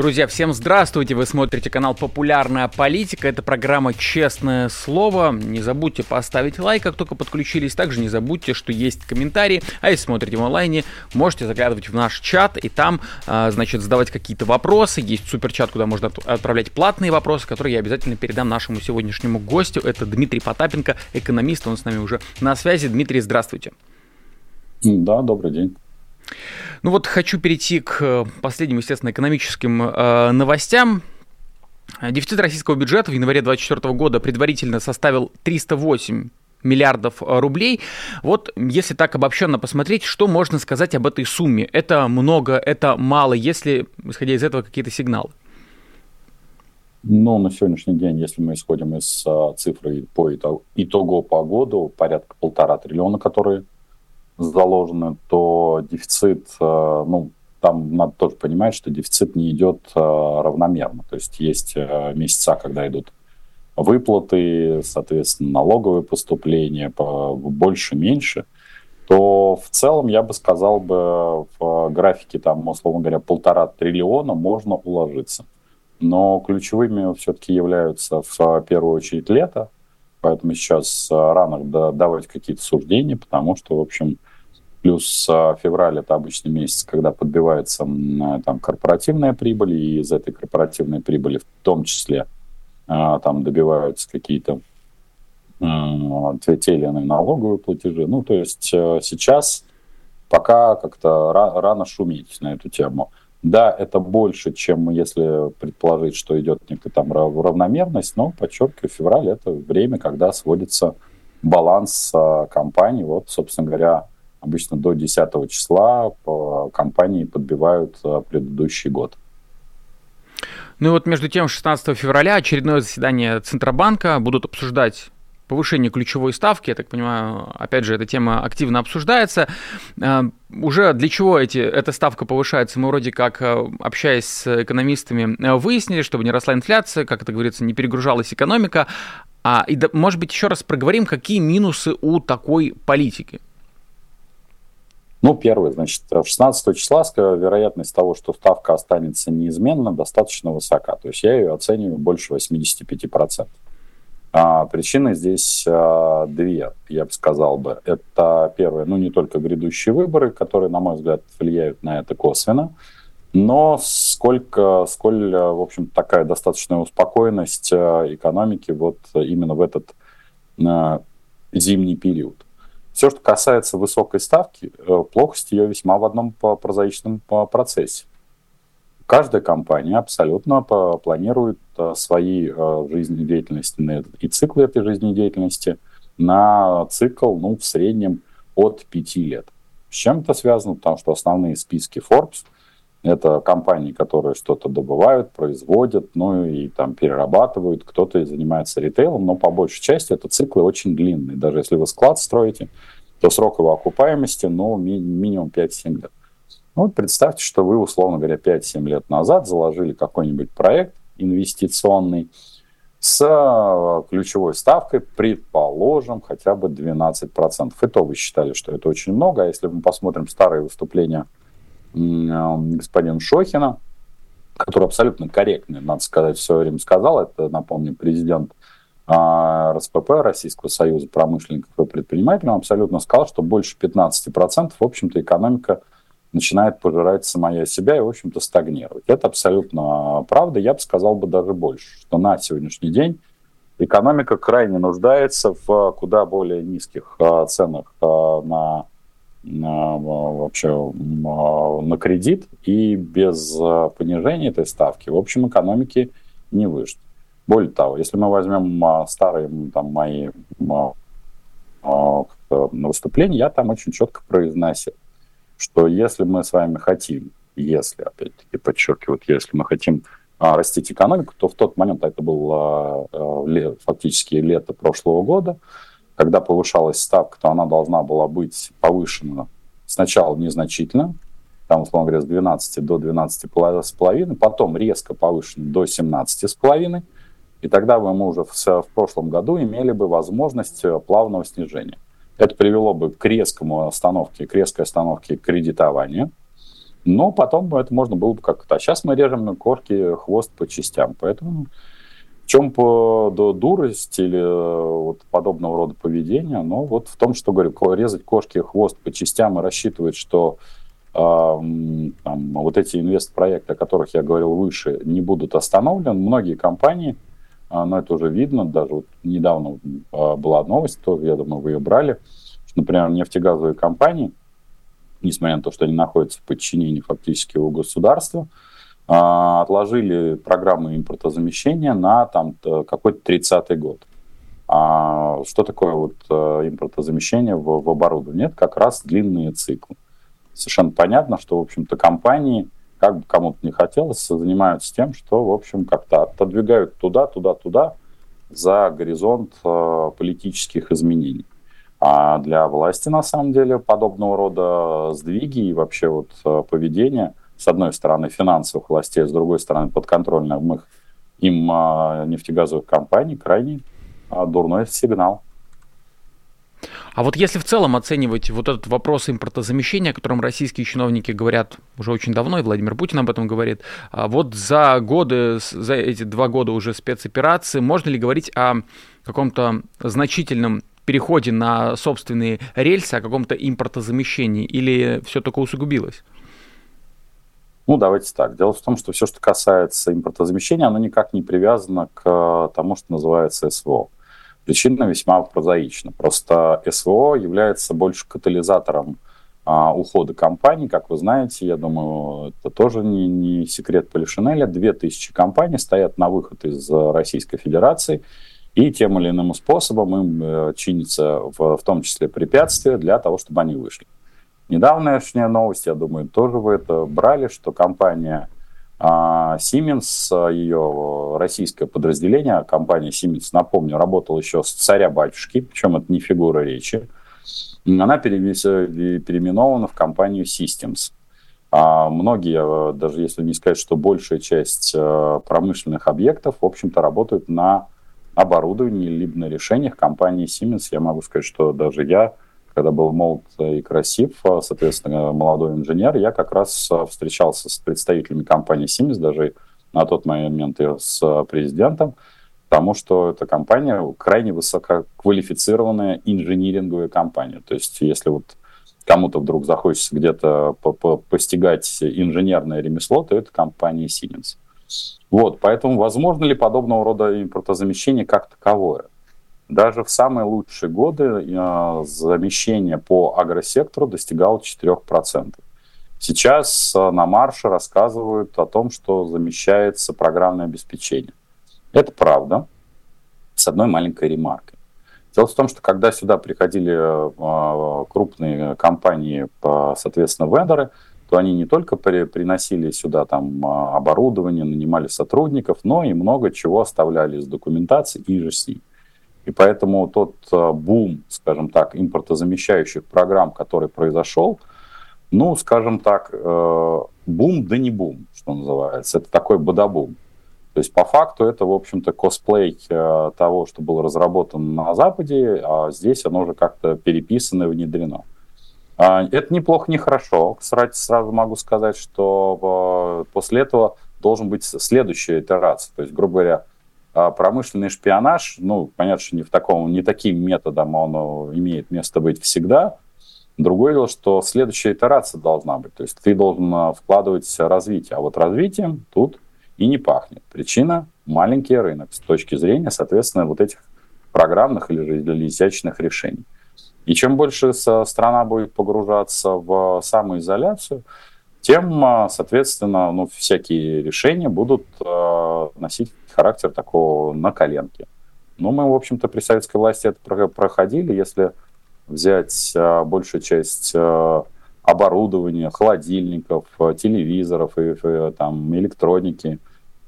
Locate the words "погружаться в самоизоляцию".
548.72-551.02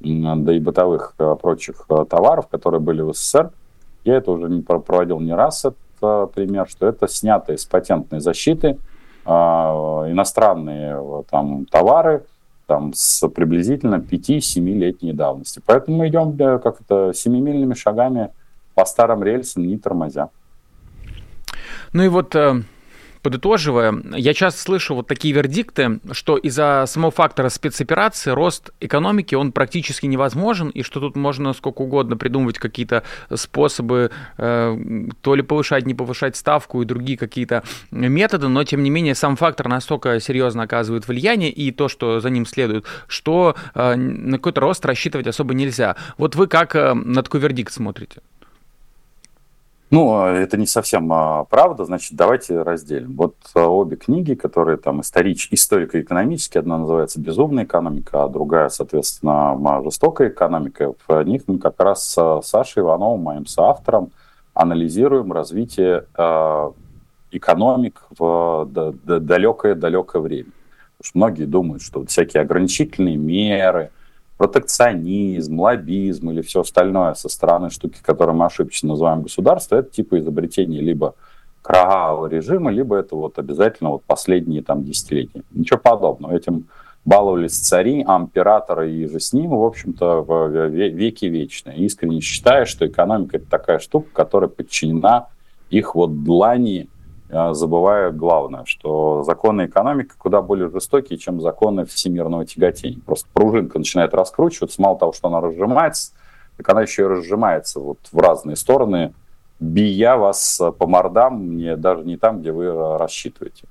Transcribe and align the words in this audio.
да 0.01 0.53
и 0.53 0.59
бытовых 0.59 1.15
прочих 1.41 1.87
товаров, 2.09 2.49
которые 2.49 2.81
были 2.81 3.03
в 3.03 3.15
СССР, 3.15 3.53
я 4.05 4.17
это 4.17 4.33
уже 4.33 4.49
не 4.49 4.63
проводил 4.63 5.21
не 5.21 5.33
раз, 5.33 5.65
пример, 6.01 6.67
что 6.69 6.89
это 6.89 7.07
снятые 7.07 7.57
с 7.57 7.65
патентной 7.65 8.19
защиты 8.19 8.79
иностранные 9.25 11.25
там, 11.31 11.67
товары, 11.67 12.25
там, 12.67 12.93
с 12.95 13.27
приблизительно 13.29 13.97
5-7-летней 13.97 15.13
давности. 15.13 15.61
Поэтому 15.65 15.99
мы 15.99 16.09
идем 16.09 16.37
как 16.61 16.79
то 16.87 17.13
семимильными 17.13 17.75
шагами 17.75 18.31
по 18.75 18.85
старым 18.85 19.23
рельсам, 19.23 19.67
не 19.67 19.79
тормозя. 19.79 20.31
Ну 21.93 22.03
и 22.03 22.09
вот 22.09 22.35
э, 22.35 22.63
подытоживая, 23.23 23.95
я 24.17 24.35
часто 24.35 24.61
слышу 24.61 24.95
вот 24.95 25.07
такие 25.07 25.33
вердикты, 25.33 26.01
что 26.11 26.37
из-за 26.37 26.85
самого 26.87 27.11
фактора 27.11 27.49
спецоперации 27.49 28.31
рост 28.31 28.71
экономики, 28.81 29.35
он 29.35 29.53
практически 29.53 30.07
невозможен, 30.07 30.69
и 30.69 30.83
что 30.83 31.01
тут 31.01 31.17
можно 31.17 31.53
сколько 31.53 31.83
угодно 31.83 32.17
придумывать 32.17 32.59
какие-то 32.59 33.05
способы 33.33 34.11
э, 34.39 34.77
то 35.21 35.35
ли 35.35 35.43
повышать, 35.43 35.87
не 35.87 35.95
повышать 35.95 36.37
ставку 36.37 36.83
и 36.83 36.85
другие 36.85 37.17
какие-то 37.17 37.63
методы, 37.91 38.49
но 38.49 38.65
тем 38.65 38.83
не 38.83 38.91
менее 38.91 39.15
сам 39.15 39.37
фактор 39.37 39.69
настолько 39.69 40.19
серьезно 40.21 40.65
оказывает 40.65 41.07
влияние 41.07 41.51
и 41.51 41.71
то, 41.71 41.89
что 41.89 42.21
за 42.21 42.31
ним 42.31 42.45
следует, 42.45 42.85
что 43.07 43.55
э, 43.75 43.95
на 43.95 44.39
какой-то 44.39 44.61
рост 44.61 44.85
рассчитывать 44.85 45.27
особо 45.27 45.55
нельзя. 45.55 45.97
Вот 46.19 46.35
вы 46.35 46.49
как 46.49 46.75
э, 46.75 46.95
на 46.95 47.23
такой 47.23 47.41
вердикт 47.41 47.73
смотрите? 47.73 48.21
Ну, 49.93 50.15
а 50.15 50.31
это 50.31 50.57
не 50.57 50.67
совсем 50.67 51.13
а, 51.13 51.45
правда, 51.45 51.85
значит, 51.85 52.17
давайте 52.17 52.63
разделим. 52.63 53.15
Вот 53.15 53.37
а, 53.55 53.69
обе 53.69 53.97
книги, 53.97 54.33
которые 54.33 54.79
там 54.79 55.03
историч, 55.03 55.49
историко-экономические, 55.51 56.61
одна 56.61 56.79
называется 56.79 57.21
«Безумная 57.21 57.65
экономика», 57.65 58.25
а 58.25 58.29
другая, 58.31 58.71
соответственно, 58.71 59.55
«Жестокая 59.85 60.31
экономика», 60.31 60.95
в 61.07 61.23
них 61.25 61.43
мы 61.47 61.59
как 61.59 61.79
раз 61.79 62.05
с 62.05 62.41
Сашей 62.43 62.81
Ивановым, 62.81 63.21
моим 63.21 63.45
соавтором, 63.45 64.13
анализируем 64.55 65.31
развитие 65.31 66.07
экономик 67.31 68.03
в 68.19 68.67
далекое-далекое 69.05 70.23
время. 70.23 70.53
Потому 70.97 71.05
что 71.05 71.19
многие 71.19 71.45
думают, 71.45 71.83
что 71.83 72.03
всякие 72.07 72.41
ограничительные 72.41 73.19
меры– 73.19 73.91
протекционизм, 74.43 75.61
лоббизм 75.61 76.31
или 76.31 76.43
все 76.43 76.63
остальное 76.63 77.15
со 77.15 77.29
стороны 77.29 77.71
штуки, 77.71 78.01
которые 78.03 78.35
мы 78.35 78.47
ошибочно 78.47 78.89
называем 78.89 79.23
государство, 79.23 79.77
это 79.77 79.93
типа 79.93 80.19
изобретение 80.19 80.81
либо 80.81 81.15
кровавого 81.63 82.27
режима, 82.27 82.73
либо 82.73 82.97
это 82.97 83.15
вот 83.15 83.39
обязательно 83.39 83.91
вот 83.91 84.03
последние 84.03 84.65
там 84.65 84.83
десятилетия. 84.83 85.45
Ничего 85.53 85.79
подобного. 85.79 86.35
Этим 86.35 86.67
баловались 87.05 87.57
цари, 87.57 88.03
императоры 88.03 88.91
и 88.91 89.07
же 89.07 89.21
с 89.21 89.33
ним, 89.33 89.51
в 89.51 89.63
общем-то, 89.63 90.23
в 90.23 90.69
веки 90.71 91.27
вечные. 91.27 91.79
Искренне 91.79 92.21
считаю, 92.21 92.67
что 92.67 92.85
экономика– 92.85 93.37
это 93.39 93.49
такая 93.49 93.79
штука, 93.79 94.09
которая 94.13 94.51
подчинена 94.51 95.29
их 95.71 95.95
вот 95.95 96.25
длани 96.25 96.89
забывая 97.33 98.11
главное, 98.11 98.65
что 98.67 99.23
законы 99.23 99.67
экономики 99.67 100.13
куда 100.19 100.43
более 100.43 100.71
жестокие, 100.71 101.19
чем 101.19 101.41
законы 101.41 101.87
всемирного 101.87 102.45
тяготения. 102.45 103.01
Просто 103.05 103.27
пружинка 103.33 103.79
начинает 103.79 104.13
раскручиваться, 104.15 104.81
мало 104.83 104.99
того, 104.99 105.13
что 105.13 105.29
она 105.29 105.41
разжимается, 105.41 106.13
так 106.57 106.69
она 106.69 106.83
еще 106.83 107.03
и 107.03 107.07
разжимается 107.07 107.81
вот 107.81 107.99
в 108.13 108.19
разные 108.19 108.57
стороны, 108.57 109.15
бия 109.61 110.17
вас 110.17 110.61
по 110.79 110.87
мордам, 110.87 111.57
не, 111.57 111.77
даже 111.77 112.05
не 112.05 112.17
там, 112.17 112.41
где 112.41 112.53
вы 112.53 112.99
рассчитываете. 112.99 113.67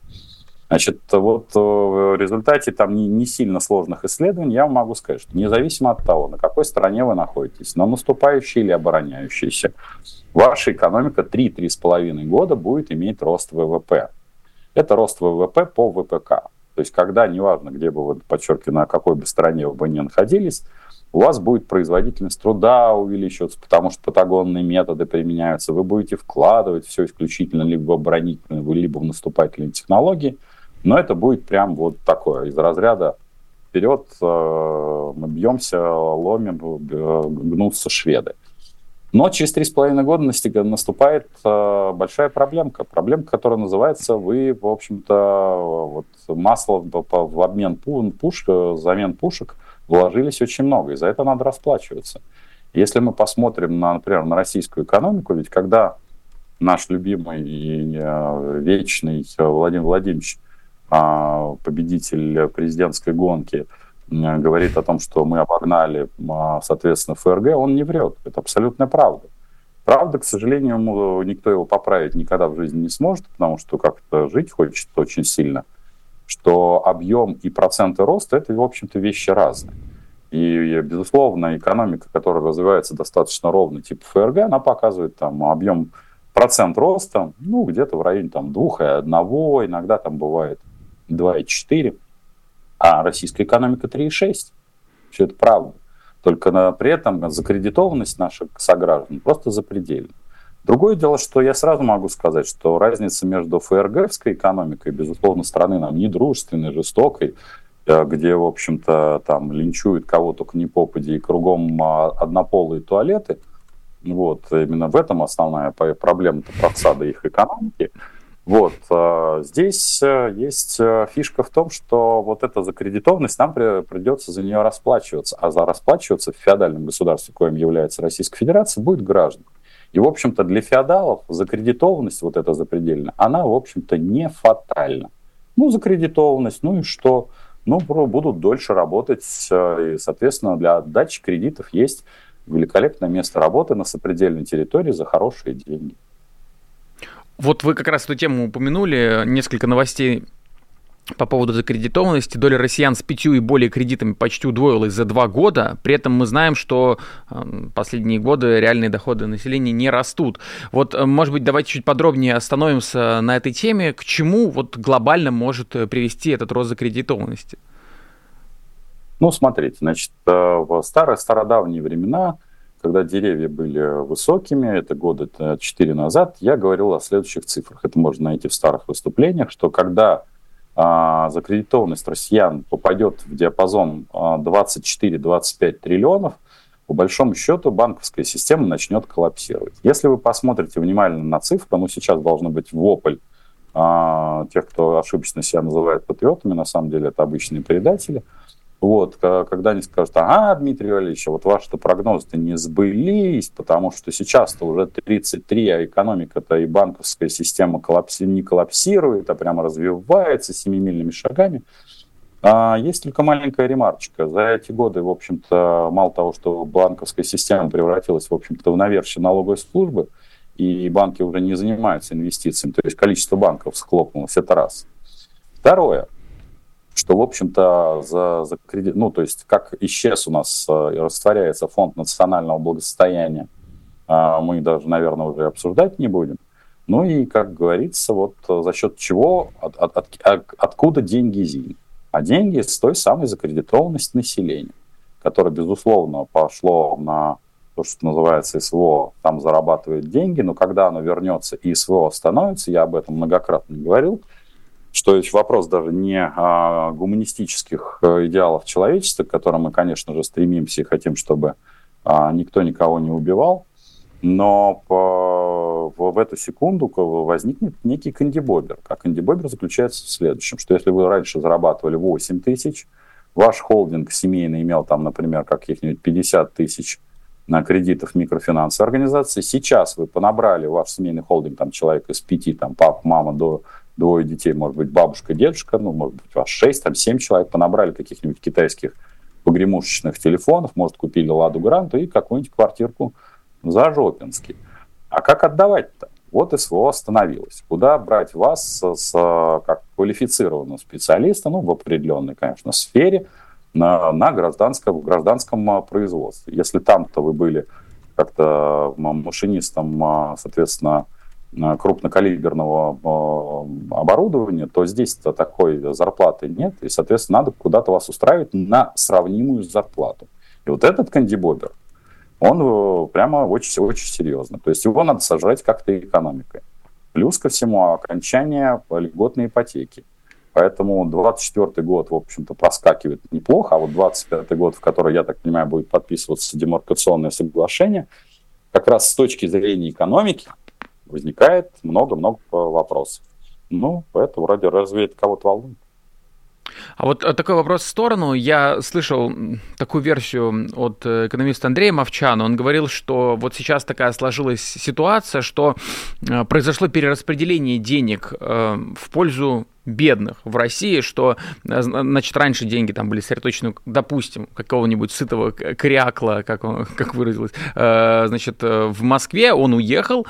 Значит, 0.71 1.01
вот 1.11 1.49
э, 1.53 1.59
в 1.59 2.15
результате 2.15 2.71
там 2.71 2.95
не, 2.95 3.09
не 3.09 3.25
сильно 3.25 3.59
сложных 3.59 4.05
исследований 4.05 4.53
я 4.53 4.67
могу 4.67 4.95
сказать, 4.95 5.21
что 5.21 5.37
независимо 5.37 5.91
от 5.91 6.05
того, 6.05 6.29
на 6.29 6.37
какой 6.37 6.63
стороне 6.63 7.03
вы 7.03 7.13
находитесь, 7.13 7.75
на 7.75 7.85
наступающей 7.85 8.61
или 8.61 8.71
обороняющейся, 8.71 9.73
ваша 10.33 10.71
экономика 10.71 11.23
3-3,5 11.23 12.23
года 12.23 12.55
будет 12.55 12.89
иметь 12.89 13.21
рост 13.21 13.51
ВВП. 13.51 14.11
Это 14.73 14.95
рост 14.95 15.19
ВВП 15.19 15.65
по 15.65 15.91
ВПК. 15.91 16.29
То 16.29 16.77
есть, 16.77 16.93
когда, 16.93 17.27
неважно, 17.27 17.71
где 17.71 17.91
бы 17.91 18.05
вы, 18.05 18.15
подчеркиваю, 18.15 18.75
на 18.75 18.85
какой 18.85 19.15
бы 19.15 19.25
стороне 19.25 19.67
вы 19.67 19.73
бы 19.73 19.89
не 19.89 20.01
находились, 20.01 20.63
у 21.11 21.19
вас 21.19 21.39
будет 21.39 21.67
производительность 21.67 22.41
труда 22.41 22.93
увеличиваться, 22.93 23.59
потому 23.59 23.89
что 23.89 24.01
патагонные 24.03 24.63
методы 24.63 25.05
применяются. 25.05 25.73
Вы 25.73 25.83
будете 25.83 26.15
вкладывать 26.15 26.87
все 26.87 27.03
исключительно 27.03 27.63
либо 27.63 27.89
в 27.89 27.91
оборонительные, 27.91 28.63
либо 28.73 28.99
в 28.99 29.03
наступательные 29.03 29.71
технологии– 29.71 30.37
но 30.83 30.97
это 30.97 31.15
будет 31.15 31.45
прям 31.45 31.75
вот 31.75 31.97
такое, 32.05 32.45
из 32.45 32.57
разряда 32.57 33.17
вперед 33.71 34.05
э, 34.21 35.13
мы 35.15 35.27
бьемся, 35.29 35.81
ломим, 35.81 36.59
э, 36.61 37.21
гнутся 37.27 37.89
шведы. 37.89 38.33
Но 39.13 39.29
через 39.29 39.53
три 39.53 39.63
с 39.63 39.69
половиной 39.69 40.03
года 40.03 40.23
наступает 40.23 41.27
э, 41.43 41.91
большая 41.93 42.29
проблемка. 42.29 42.83
Проблемка, 42.83 43.31
которая 43.31 43.59
называется, 43.59 44.15
вы, 44.15 44.57
в 44.59 44.67
общем-то, 44.67 45.93
вот 45.93 46.05
масло 46.27 46.83
в 46.83 47.41
обмен 47.41 47.77
пуш, 47.77 48.45
замен 48.45 49.13
пушек 49.13 49.55
вложились 49.87 50.41
очень 50.41 50.65
много, 50.65 50.93
и 50.93 50.95
за 50.95 51.07
это 51.07 51.23
надо 51.23 51.45
расплачиваться. 51.45 52.21
Если 52.73 52.99
мы 52.99 53.13
посмотрим, 53.13 53.79
на, 53.79 53.95
например, 53.95 54.23
на 54.25 54.35
российскую 54.35 54.85
экономику, 54.85 55.33
ведь 55.33 55.49
когда 55.49 55.95
наш 56.59 56.89
любимый 56.89 57.41
и 57.41 57.83
вечный 58.61 59.25
Владимир 59.37 59.83
Владимирович 59.83 60.37
победитель 60.91 62.47
президентской 62.49 63.13
гонки 63.13 63.65
говорит 64.09 64.75
о 64.77 64.81
том, 64.81 64.99
что 64.99 65.23
мы 65.23 65.39
обогнали, 65.39 66.09
а, 66.29 66.59
соответственно, 66.61 67.15
ФРГ, 67.15 67.55
он 67.55 67.75
не 67.75 67.83
врет. 67.83 68.15
Это 68.25 68.41
абсолютная 68.41 68.87
правда. 68.87 69.27
Правда, 69.85 70.19
к 70.19 70.25
сожалению, 70.25 71.23
никто 71.23 71.49
его 71.49 71.65
поправить 71.65 72.13
никогда 72.13 72.49
в 72.49 72.55
жизни 72.57 72.81
не 72.81 72.89
сможет, 72.89 73.25
потому 73.27 73.57
что 73.57 73.77
как-то 73.77 74.27
жить 74.29 74.51
хочется 74.51 74.91
очень 74.97 75.23
сильно, 75.23 75.63
что 76.25 76.83
объем 76.85 77.39
и 77.41 77.49
проценты 77.49 78.03
роста– 78.03 78.35
это, 78.37 78.53
в 78.53 78.61
общем-то, 78.61 78.99
вещи 78.99 79.29
разные. 79.29 79.75
И, 80.29 80.81
безусловно, 80.81 81.57
экономика, 81.57 82.07
которая 82.11 82.43
развивается 82.43 82.95
достаточно 82.95 83.49
ровно, 83.51 83.81
типа 83.81 84.03
ФРГ, 84.05 84.37
она 84.39 84.59
показывает 84.59 85.15
там 85.15 85.43
объем 85.43 85.91
процент 86.33 86.77
роста, 86.77 87.31
ну, 87.39 87.63
где-то 87.63 87.97
в 87.97 88.01
районе 88.01 88.29
там 88.29 88.51
двух 88.51 88.81
и 88.81 88.85
одного, 88.85 89.65
иногда 89.65 89.97
там 89.97 90.17
бывает 90.17 90.59
2,4, 91.13 91.97
а 92.79 93.03
российская 93.03 93.43
экономика 93.43 93.87
3,6. 93.87 94.51
Все 95.11 95.25
это 95.25 95.35
правда. 95.35 95.73
Только 96.23 96.51
на, 96.51 96.71
при 96.71 96.91
этом 96.91 97.29
закредитованность 97.29 98.19
наших 98.19 98.49
сограждан 98.57 99.19
просто 99.19 99.51
запредельна. 99.51 100.09
Другое 100.63 100.95
дело, 100.95 101.17
что 101.17 101.41
я 101.41 101.55
сразу 101.55 101.81
могу 101.81 102.07
сказать, 102.09 102.47
что 102.47 102.77
разница 102.77 103.25
между 103.25 103.59
ФРГовской 103.59 104.33
экономикой, 104.33 104.91
безусловно, 104.91 105.43
страны 105.43 105.79
нам 105.79 105.95
недружественной, 105.95 106.71
жестокой, 106.71 107.33
э, 107.87 108.05
где, 108.05 108.35
в 108.35 108.43
общем-то, 108.43 109.23
там 109.25 109.51
линчуют 109.51 110.05
кого 110.05 110.33
только 110.33 110.57
не 110.57 110.67
попади, 110.67 111.15
и 111.15 111.19
кругом 111.19 111.81
а, 111.81 112.09
однополые 112.09 112.81
туалеты, 112.81 113.39
вот, 114.03 114.43
именно 114.51 114.87
в 114.87 114.95
этом 114.95 115.23
основная 115.23 115.71
проблема-то 115.71 116.51
просада 116.59 117.05
их 117.05 117.25
экономики– 117.25 117.89
вот. 118.51 118.73
Э, 118.89 119.43
здесь 119.43 120.03
э, 120.03 120.33
есть 120.35 120.77
э, 120.79 121.07
фишка 121.13 121.41
в 121.41 121.49
том, 121.49 121.69
что 121.69 122.21
вот 122.21 122.43
эта 122.43 122.63
закредитованность, 122.63 123.39
нам 123.39 123.53
придется 123.53 124.31
за 124.31 124.43
нее 124.43 124.61
расплачиваться. 124.61 125.37
А 125.39 125.51
за 125.51 125.65
расплачиваться 125.65 126.33
в 126.33 126.35
феодальном 126.35 126.85
государстве, 126.85 127.33
коим 127.33 127.55
является 127.55 128.01
Российская 128.01 128.37
Федерация, 128.37 128.83
будет 128.83 129.01
граждан. 129.03 129.45
И, 129.93 129.99
в 129.99 130.07
общем-то, 130.07 130.43
для 130.43 130.61
феодалов 130.61 131.23
закредитованность 131.29 132.21
вот 132.21 132.35
эта 132.35 132.53
запредельная, 132.53 133.13
она, 133.17 133.45
в 133.45 133.53
общем-то, 133.53 133.97
не 133.97 134.29
фатальна. 134.29 135.09
Ну, 135.55 135.69
закредитованность, 135.69 136.63
ну 136.63 136.79
и 136.79 136.81
что? 136.81 137.29
Ну, 137.65 137.79
будут 137.79 138.39
дольше 138.39 138.73
работать, 138.73 139.23
и, 139.51 139.95
соответственно, 139.97 140.57
для 140.57 140.77
отдачи 140.77 141.21
кредитов 141.21 141.69
есть 141.73 142.03
великолепное 142.47 143.09
место 143.09 143.39
работы 143.39 143.75
на 143.75 143.83
сопредельной 143.83 144.45
территории 144.45 144.91
за 144.91 145.05
хорошие 145.05 145.55
деньги. 145.55 145.95
Вот 147.41 147.63
вы 147.63 147.73
как 147.73 147.87
раз 147.87 148.03
эту 148.03 148.13
тему 148.13 148.47
упомянули, 148.47 149.23
несколько 149.25 149.65
новостей 149.65 150.25
по 151.17 151.25
поводу 151.25 151.53
закредитованности. 151.53 152.37
Доля 152.37 152.59
россиян 152.59 152.93
с 152.93 153.01
пятью 153.01 153.33
и 153.33 153.39
более 153.39 153.71
кредитами 153.71 154.13
почти 154.13 154.47
удвоилась 154.47 154.93
за 154.93 155.05
два 155.05 155.27
года. 155.27 155.79
При 155.81 155.95
этом 155.95 156.13
мы 156.13 156.27
знаем, 156.27 156.53
что 156.53 156.99
эм, 157.31 157.71
последние 157.73 158.19
годы 158.19 158.59
реальные 158.59 158.91
доходы 158.91 159.25
населения 159.25 159.71
не 159.71 159.89
растут. 159.89 160.39
Вот, 160.71 160.93
э, 160.93 161.03
может 161.07 161.33
быть, 161.33 161.43
давайте 161.43 161.71
чуть 161.71 161.83
подробнее 161.83 162.35
остановимся 162.35 163.21
на 163.21 163.37
этой 163.37 163.53
теме. 163.53 163.91
К 163.93 164.03
чему 164.03 164.51
вот 164.51 164.77
глобально 164.77 165.31
может 165.31 165.75
э, 165.75 165.87
привести 165.87 166.29
этот 166.29 166.51
рост 166.51 166.69
закредитованности? 166.69 167.57
Ну, 169.19 169.31
смотрите, 169.31 169.77
значит, 169.79 170.11
э, 170.27 170.31
в 170.31 170.83
старые 170.83 171.17
стародавние 171.17 171.81
времена 171.81 172.37
когда 172.81 173.03
деревья 173.03 173.47
были 173.47 174.03
высокими, 174.03 174.67
это 174.77 174.95
года 174.95 175.57
4 175.57 175.93
назад, 175.93 176.37
я 176.39 176.57
говорил 176.57 176.93
о 176.93 176.99
следующих 176.99 177.45
цифрах. 177.45 177.81
Это 177.83 177.99
можно 177.99 178.25
найти 178.25 178.47
в 178.47 178.53
старых 178.53 178.87
выступлениях, 178.87 179.51
что 179.51 179.69
когда 179.69 180.23
а, 180.75 181.29
закредитованность 181.29 182.07
россиян 182.07 182.63
попадет 182.63 183.23
в 183.25 183.35
диапазон 183.35 184.07
а, 184.11 184.37
24-25 184.39 185.71
триллионов, 185.73 186.33
по 186.87 186.93
большому 186.93 187.35
счету 187.35 187.71
банковская 187.71 188.23
система 188.23 188.65
начнет 188.65 189.05
коллапсировать. 189.05 189.75
Если 189.83 190.07
вы 190.07 190.17
посмотрите 190.17 190.79
внимательно 190.79 191.23
на 191.23 191.39
цифры, 191.39 191.77
ну 191.77 191.87
сейчас 191.87 192.19
должно 192.19 192.49
быть 192.49 192.73
вопль 192.73 193.17
а, 193.75 194.47
тех, 194.51 194.67
кто 194.67 194.97
ошибочно 194.97 195.43
себя 195.43 195.61
называет 195.61 196.05
патриотами, 196.05 196.53
на 196.53 196.65
самом 196.65 196.89
деле 196.89 197.09
это 197.09 197.21
обычные 197.21 197.61
предатели– 197.61 198.23
Вот, 198.81 199.17
когда 199.17 199.71
они 199.71 199.83
скажут, 199.83 200.17
ага, 200.17 200.59
Дмитрий 200.59 200.91
Валерьевич, 200.91 201.27
вот 201.27 201.45
ваши-то 201.45 201.77
прогнозы-то 201.77 202.35
не 202.35 202.57
сбылись, 202.57 203.49
потому 203.49 203.91
что 203.91 204.11
сейчас-то 204.11 204.65
уже 204.65 204.87
33, 204.87 205.69
а 205.69 205.85
экономика-то 205.85 206.57
и 206.57 206.65
банковская 206.65 207.29
система 207.29 207.79
коллапси, 207.79 208.23
не 208.23 208.41
коллапсирует, 208.41 209.29
а 209.29 209.35
прямо 209.35 209.61
развивается 209.61 210.51
семимильными 210.51 211.11
шагами. 211.11 211.61
А 212.41 212.75
есть 212.75 213.03
только 213.03 213.21
маленькая 213.21 213.67
ремарочка. 213.67 214.27
За 214.27 214.47
эти 214.47 214.71
годы, 214.71 215.03
в 215.03 215.09
общем-то, 215.09 215.89
мало 215.91 216.09
того, 216.09 216.33
что 216.33 216.65
банковская 216.65 217.23
система 217.23 217.69
превратилась, 217.69 218.31
в 218.31 218.33
общем-то, 218.33 218.73
в 218.73 218.77
навершие 218.77 219.21
налоговой 219.21 219.57
службы, 219.57 220.07
и 220.57 220.89
банки 220.89 221.21
уже 221.21 221.39
не 221.39 221.53
занимаются 221.53 222.15
инвестициями, 222.15 222.73
то 222.73 222.81
есть 222.83 222.97
количество 222.97 223.35
банков 223.35 223.77
схлопнулось, 223.77 224.37
это 224.37 224.55
раз. 224.55 224.87
Второе– 225.53 226.07
что, 226.93 227.17
в 227.17 227.21
общем-то, 227.21 228.03
за, 228.05 228.45
за 228.45 228.57
кредит, 228.65 228.95
ну, 228.95 229.11
то 229.11 229.21
есть, 229.21 229.45
как 229.47 229.73
исчез 229.79 230.27
у 230.27 230.31
нас 230.31 230.65
э, 230.69 230.95
и 230.95 230.99
растворяется 230.99 231.67
фонд 231.67 231.95
национального 231.95 232.57
благосостояния, 232.57 233.47
а, 234.07 234.41
мы 234.41 234.61
даже, 234.61 234.89
наверное, 234.89 235.27
уже 235.27 235.45
обсуждать 235.45 235.99
не 235.99 236.07
будем. 236.07 236.35
Ну 236.87 237.03
и, 237.05 237.25
как 237.25 237.53
говорится, 237.53 238.13
вот 238.13 238.35
э, 238.49 238.61
за 238.63 238.73
счет 238.73 238.97
чего, 238.97 239.51
от, 239.61 239.77
от, 239.77 239.95
от, 240.21 240.45
откуда 240.57 241.01
деньги 241.01 241.43
ЗИН? 241.43 241.77
А 242.11 242.21
деньги 242.21 242.59
с 242.59 242.77
той 242.77 242.93
самой 242.93 243.27
закредитованности 243.27 244.17
населения, 244.17 244.73
которая, 245.23 245.53
безусловно, 245.53 246.25
пошло 246.29 246.97
на 246.97 247.37
то, 247.75 247.85
что 247.85 248.05
называется 248.05 248.59
СВО, 248.59 249.13
там 249.21 249.39
зарабатывает 249.39 250.09
деньги, 250.09 250.41
но 250.41 250.53
когда 250.53 250.87
оно 250.87 250.99
вернется 250.99 251.55
и 251.55 251.73
СВО 251.73 252.07
остановится, 252.07 252.69
я 252.69 252.83
об 252.83 252.95
этом 252.95 253.15
многократно 253.15 253.77
говорил, 253.77 254.21
что 254.91 255.15
это 255.15 255.27
вопрос 255.33 255.67
даже 255.67 255.91
не 255.91 256.21
о 256.21 256.91
гуманистических 256.91 257.99
э, 258.01 258.25
идеалов 258.27 258.65
человечества, 258.65 259.23
к 259.23 259.29
которым 259.29 259.61
мы, 259.63 259.71
конечно 259.71 260.13
же, 260.13 260.23
стремимся 260.23 260.81
и 260.81 260.85
хотим, 260.85 261.15
чтобы 261.15 261.55
а, 262.03 262.31
никто 262.31 262.61
никого 262.61 262.99
не 262.99 263.09
убивал, 263.09 263.65
но 264.21 264.83
по, 264.87 265.93
в, 265.95 266.11
в 266.11 266.17
эту 266.17 266.35
секунду 266.35 266.91
возникнет 266.95 267.73
некий 267.83 268.11
кандибобер. 268.11 268.79
А 268.87 268.95
кандибобер 268.95 269.47
заключается 269.47 270.05
в 270.05 270.09
следующем, 270.09 270.57
что 270.57 270.73
если 270.73 270.89
вы 270.89 271.07
раньше 271.07 271.39
зарабатывали 271.39 271.95
8 271.95 272.41
тысяч, 272.41 272.87
ваш 273.33 273.59
холдинг 273.59 274.11
семейный 274.11 274.61
имел 274.61 274.83
там, 274.83 275.03
например, 275.03 275.43
каких-нибудь 275.43 276.01
50 276.01 276.53
тысяч 276.53 276.99
на 277.47 277.63
кредитов 277.63 278.15
микрофинансовой 278.15 278.87
организации, 278.87 279.41
сейчас 279.41 279.97
вы 279.97 280.07
понабрали 280.07 280.67
ваш 280.67 280.89
семейный 280.89 281.23
холдинг, 281.23 281.57
там 281.57 281.71
человек 281.71 282.09
из 282.09 282.21
пяти, 282.21 282.53
там 282.53 282.75
папа, 282.75 283.01
мама 283.03 283.33
до 283.33 283.63
двое 284.01 284.25
детей, 284.25 284.53
может 284.53 284.75
быть, 284.75 284.89
бабушка, 284.89 285.35
дедушка, 285.35 285.77
ну, 285.77 285.91
может 285.91 286.15
быть, 286.15 286.35
у 286.35 286.39
вас 286.39 286.49
шесть, 286.49 286.83
там, 286.83 286.95
семь 286.95 287.19
человек, 287.19 287.49
понабрали 287.49 287.91
каких-нибудь 287.91 288.41
китайских 288.41 288.93
погремушечных 289.43 290.17
телефонов, 290.17 290.71
может, 290.75 290.97
купили 290.97 291.29
Ладу 291.29 291.59
Гранту 291.59 291.97
и 291.97 292.07
какую-нибудь 292.07 292.51
квартирку 292.51 293.13
за 293.61 293.93
Жопинский. 293.93 294.55
А 295.09 295.21
как 295.21 295.43
отдавать-то? 295.43 296.09
Вот 296.31 296.59
СВО 296.59 296.89
остановилось. 296.89 297.63
Куда 297.67 297.97
брать 297.99 298.33
вас 298.33 298.79
с, 298.79 298.95
с, 298.95 299.11
как 299.65 299.83
квалифицированного 299.95 300.77
специалиста, 300.77 301.49
ну, 301.49 301.61
в 301.61 301.69
определенной, 301.69 302.33
конечно, 302.33 302.71
сфере, 302.71 303.27
на, 303.73 304.11
на 304.11 304.31
гражданском, 304.31 304.99
гражданском 305.01 305.69
а, 305.69 305.81
производстве. 305.81 306.55
Если 306.55 306.79
там-то 306.79 307.21
вы 307.21 307.33
были 307.33 307.67
как-то 308.15 308.93
машинистом, 308.97 310.03
а, 310.03 310.35
соответственно, 310.37 311.05
крупнокалиберного 311.53 312.97
э, 313.03 313.93
оборудования, 313.93 314.67
то 314.67 314.85
здесь-то 314.85 315.33
такой 315.33 315.93
зарплаты 315.93 316.47
нет, 316.47 316.75
и, 316.81 316.89
соответственно, 316.89 317.39
надо 317.39 317.51
куда-то 317.51 317.91
вас 317.91 318.07
устраивать 318.09 318.53
на 318.53 318.93
сравнимую 318.95 319.63
зарплату. 319.63 320.27
И 320.65 320.69
вот 320.69 320.83
этот 320.83 321.09
кандибобер, 321.09 321.71
он 322.39 322.61
э, 322.61 323.07
прямо 323.07 323.45
очень-очень 323.45 324.07
серьезно. 324.07 324.59
То 324.59 324.69
есть 324.69 324.85
его 324.85 325.03
надо 325.03 325.19
сожрать 325.19 325.61
как-то 325.61 325.97
экономикой. 325.97 326.61
Плюс 327.11 327.37
ко 327.37 327.49
всему 327.49 327.91
окончание 327.91 328.81
льготной 328.89 329.47
ипотеки. 329.47 330.05
Поэтому 330.53 331.05
24 331.05 331.85
год, 331.85 332.11
в 332.11 332.15
общем-то, 332.15 332.53
проскакивает 332.53 333.21
неплохо, 333.31 333.75
а 333.75 333.77
вот 333.77 333.91
25 333.91 334.57
год, 334.57 334.75
в 334.75 334.79
который, 334.79 335.13
я 335.13 335.23
так 335.23 335.37
понимаю, 335.37 335.65
будет 335.65 335.89
подписываться 335.89 336.57
демаркационное 336.57 337.29
соглашение, 337.29 338.07
как 338.71 338.87
раз 338.87 339.09
с 339.09 339.15
точки 339.15 339.45
зрения 339.47 339.89
экономики– 339.89 340.47
возникает 341.11 341.71
много-много 341.83 342.39
вопросов. 342.51 343.23
Ну, 343.69 344.03
это 344.13 344.41
вроде 344.41 344.69
разве 344.69 345.05
это 345.05 345.15
кого-то 345.15 345.47
волнует? 345.47 345.77
А 346.97 347.05
вот 347.05 347.23
э, 347.23 347.33
такой 347.33 347.55
вопрос 347.55 347.83
в 347.83 347.87
сторону. 347.87 348.33
Я 348.33 348.81
слышал 348.81 349.31
такую 349.77 350.03
версию 350.03 350.69
от 350.75 351.05
э, 351.05 351.27
экономиста 351.27 351.67
Андрея 351.67 351.91
Мовчана. 351.91 352.45
Он 352.45 352.55
говорил, 352.55 352.87
что 352.87 353.35
вот 353.35 353.55
сейчас 353.55 353.85
такая 353.85 354.11
сложилась 354.11 354.61
ситуация, 354.61 355.41
что 355.41 355.75
э, 356.27 356.43
произошло 356.45 356.87
перераспределение 356.87 357.77
денег 357.77 358.33
в 358.39 359.09
пользу 359.11 359.67
бедных 359.85 360.37
в 360.43 360.55
России, 360.55 361.01
что, 361.01 361.37
значит, 361.63 362.37
раньше 362.37 362.65
деньги 362.65 362.91
там 362.91 363.09
были 363.09 363.19
сосредоточены, 363.19 363.73
допустим, 363.85 364.47
какого-нибудь 364.53 365.11
сытого 365.11 365.51
крякла, 365.51 366.43
как, 366.45 366.63
он, 366.63 366.85
как 366.95 367.15
выразилось, 367.15 367.51
значит, 367.73 368.61
в 368.61 369.01
Москве, 369.01 369.53
он 369.53 369.73
уехал, 369.73 370.27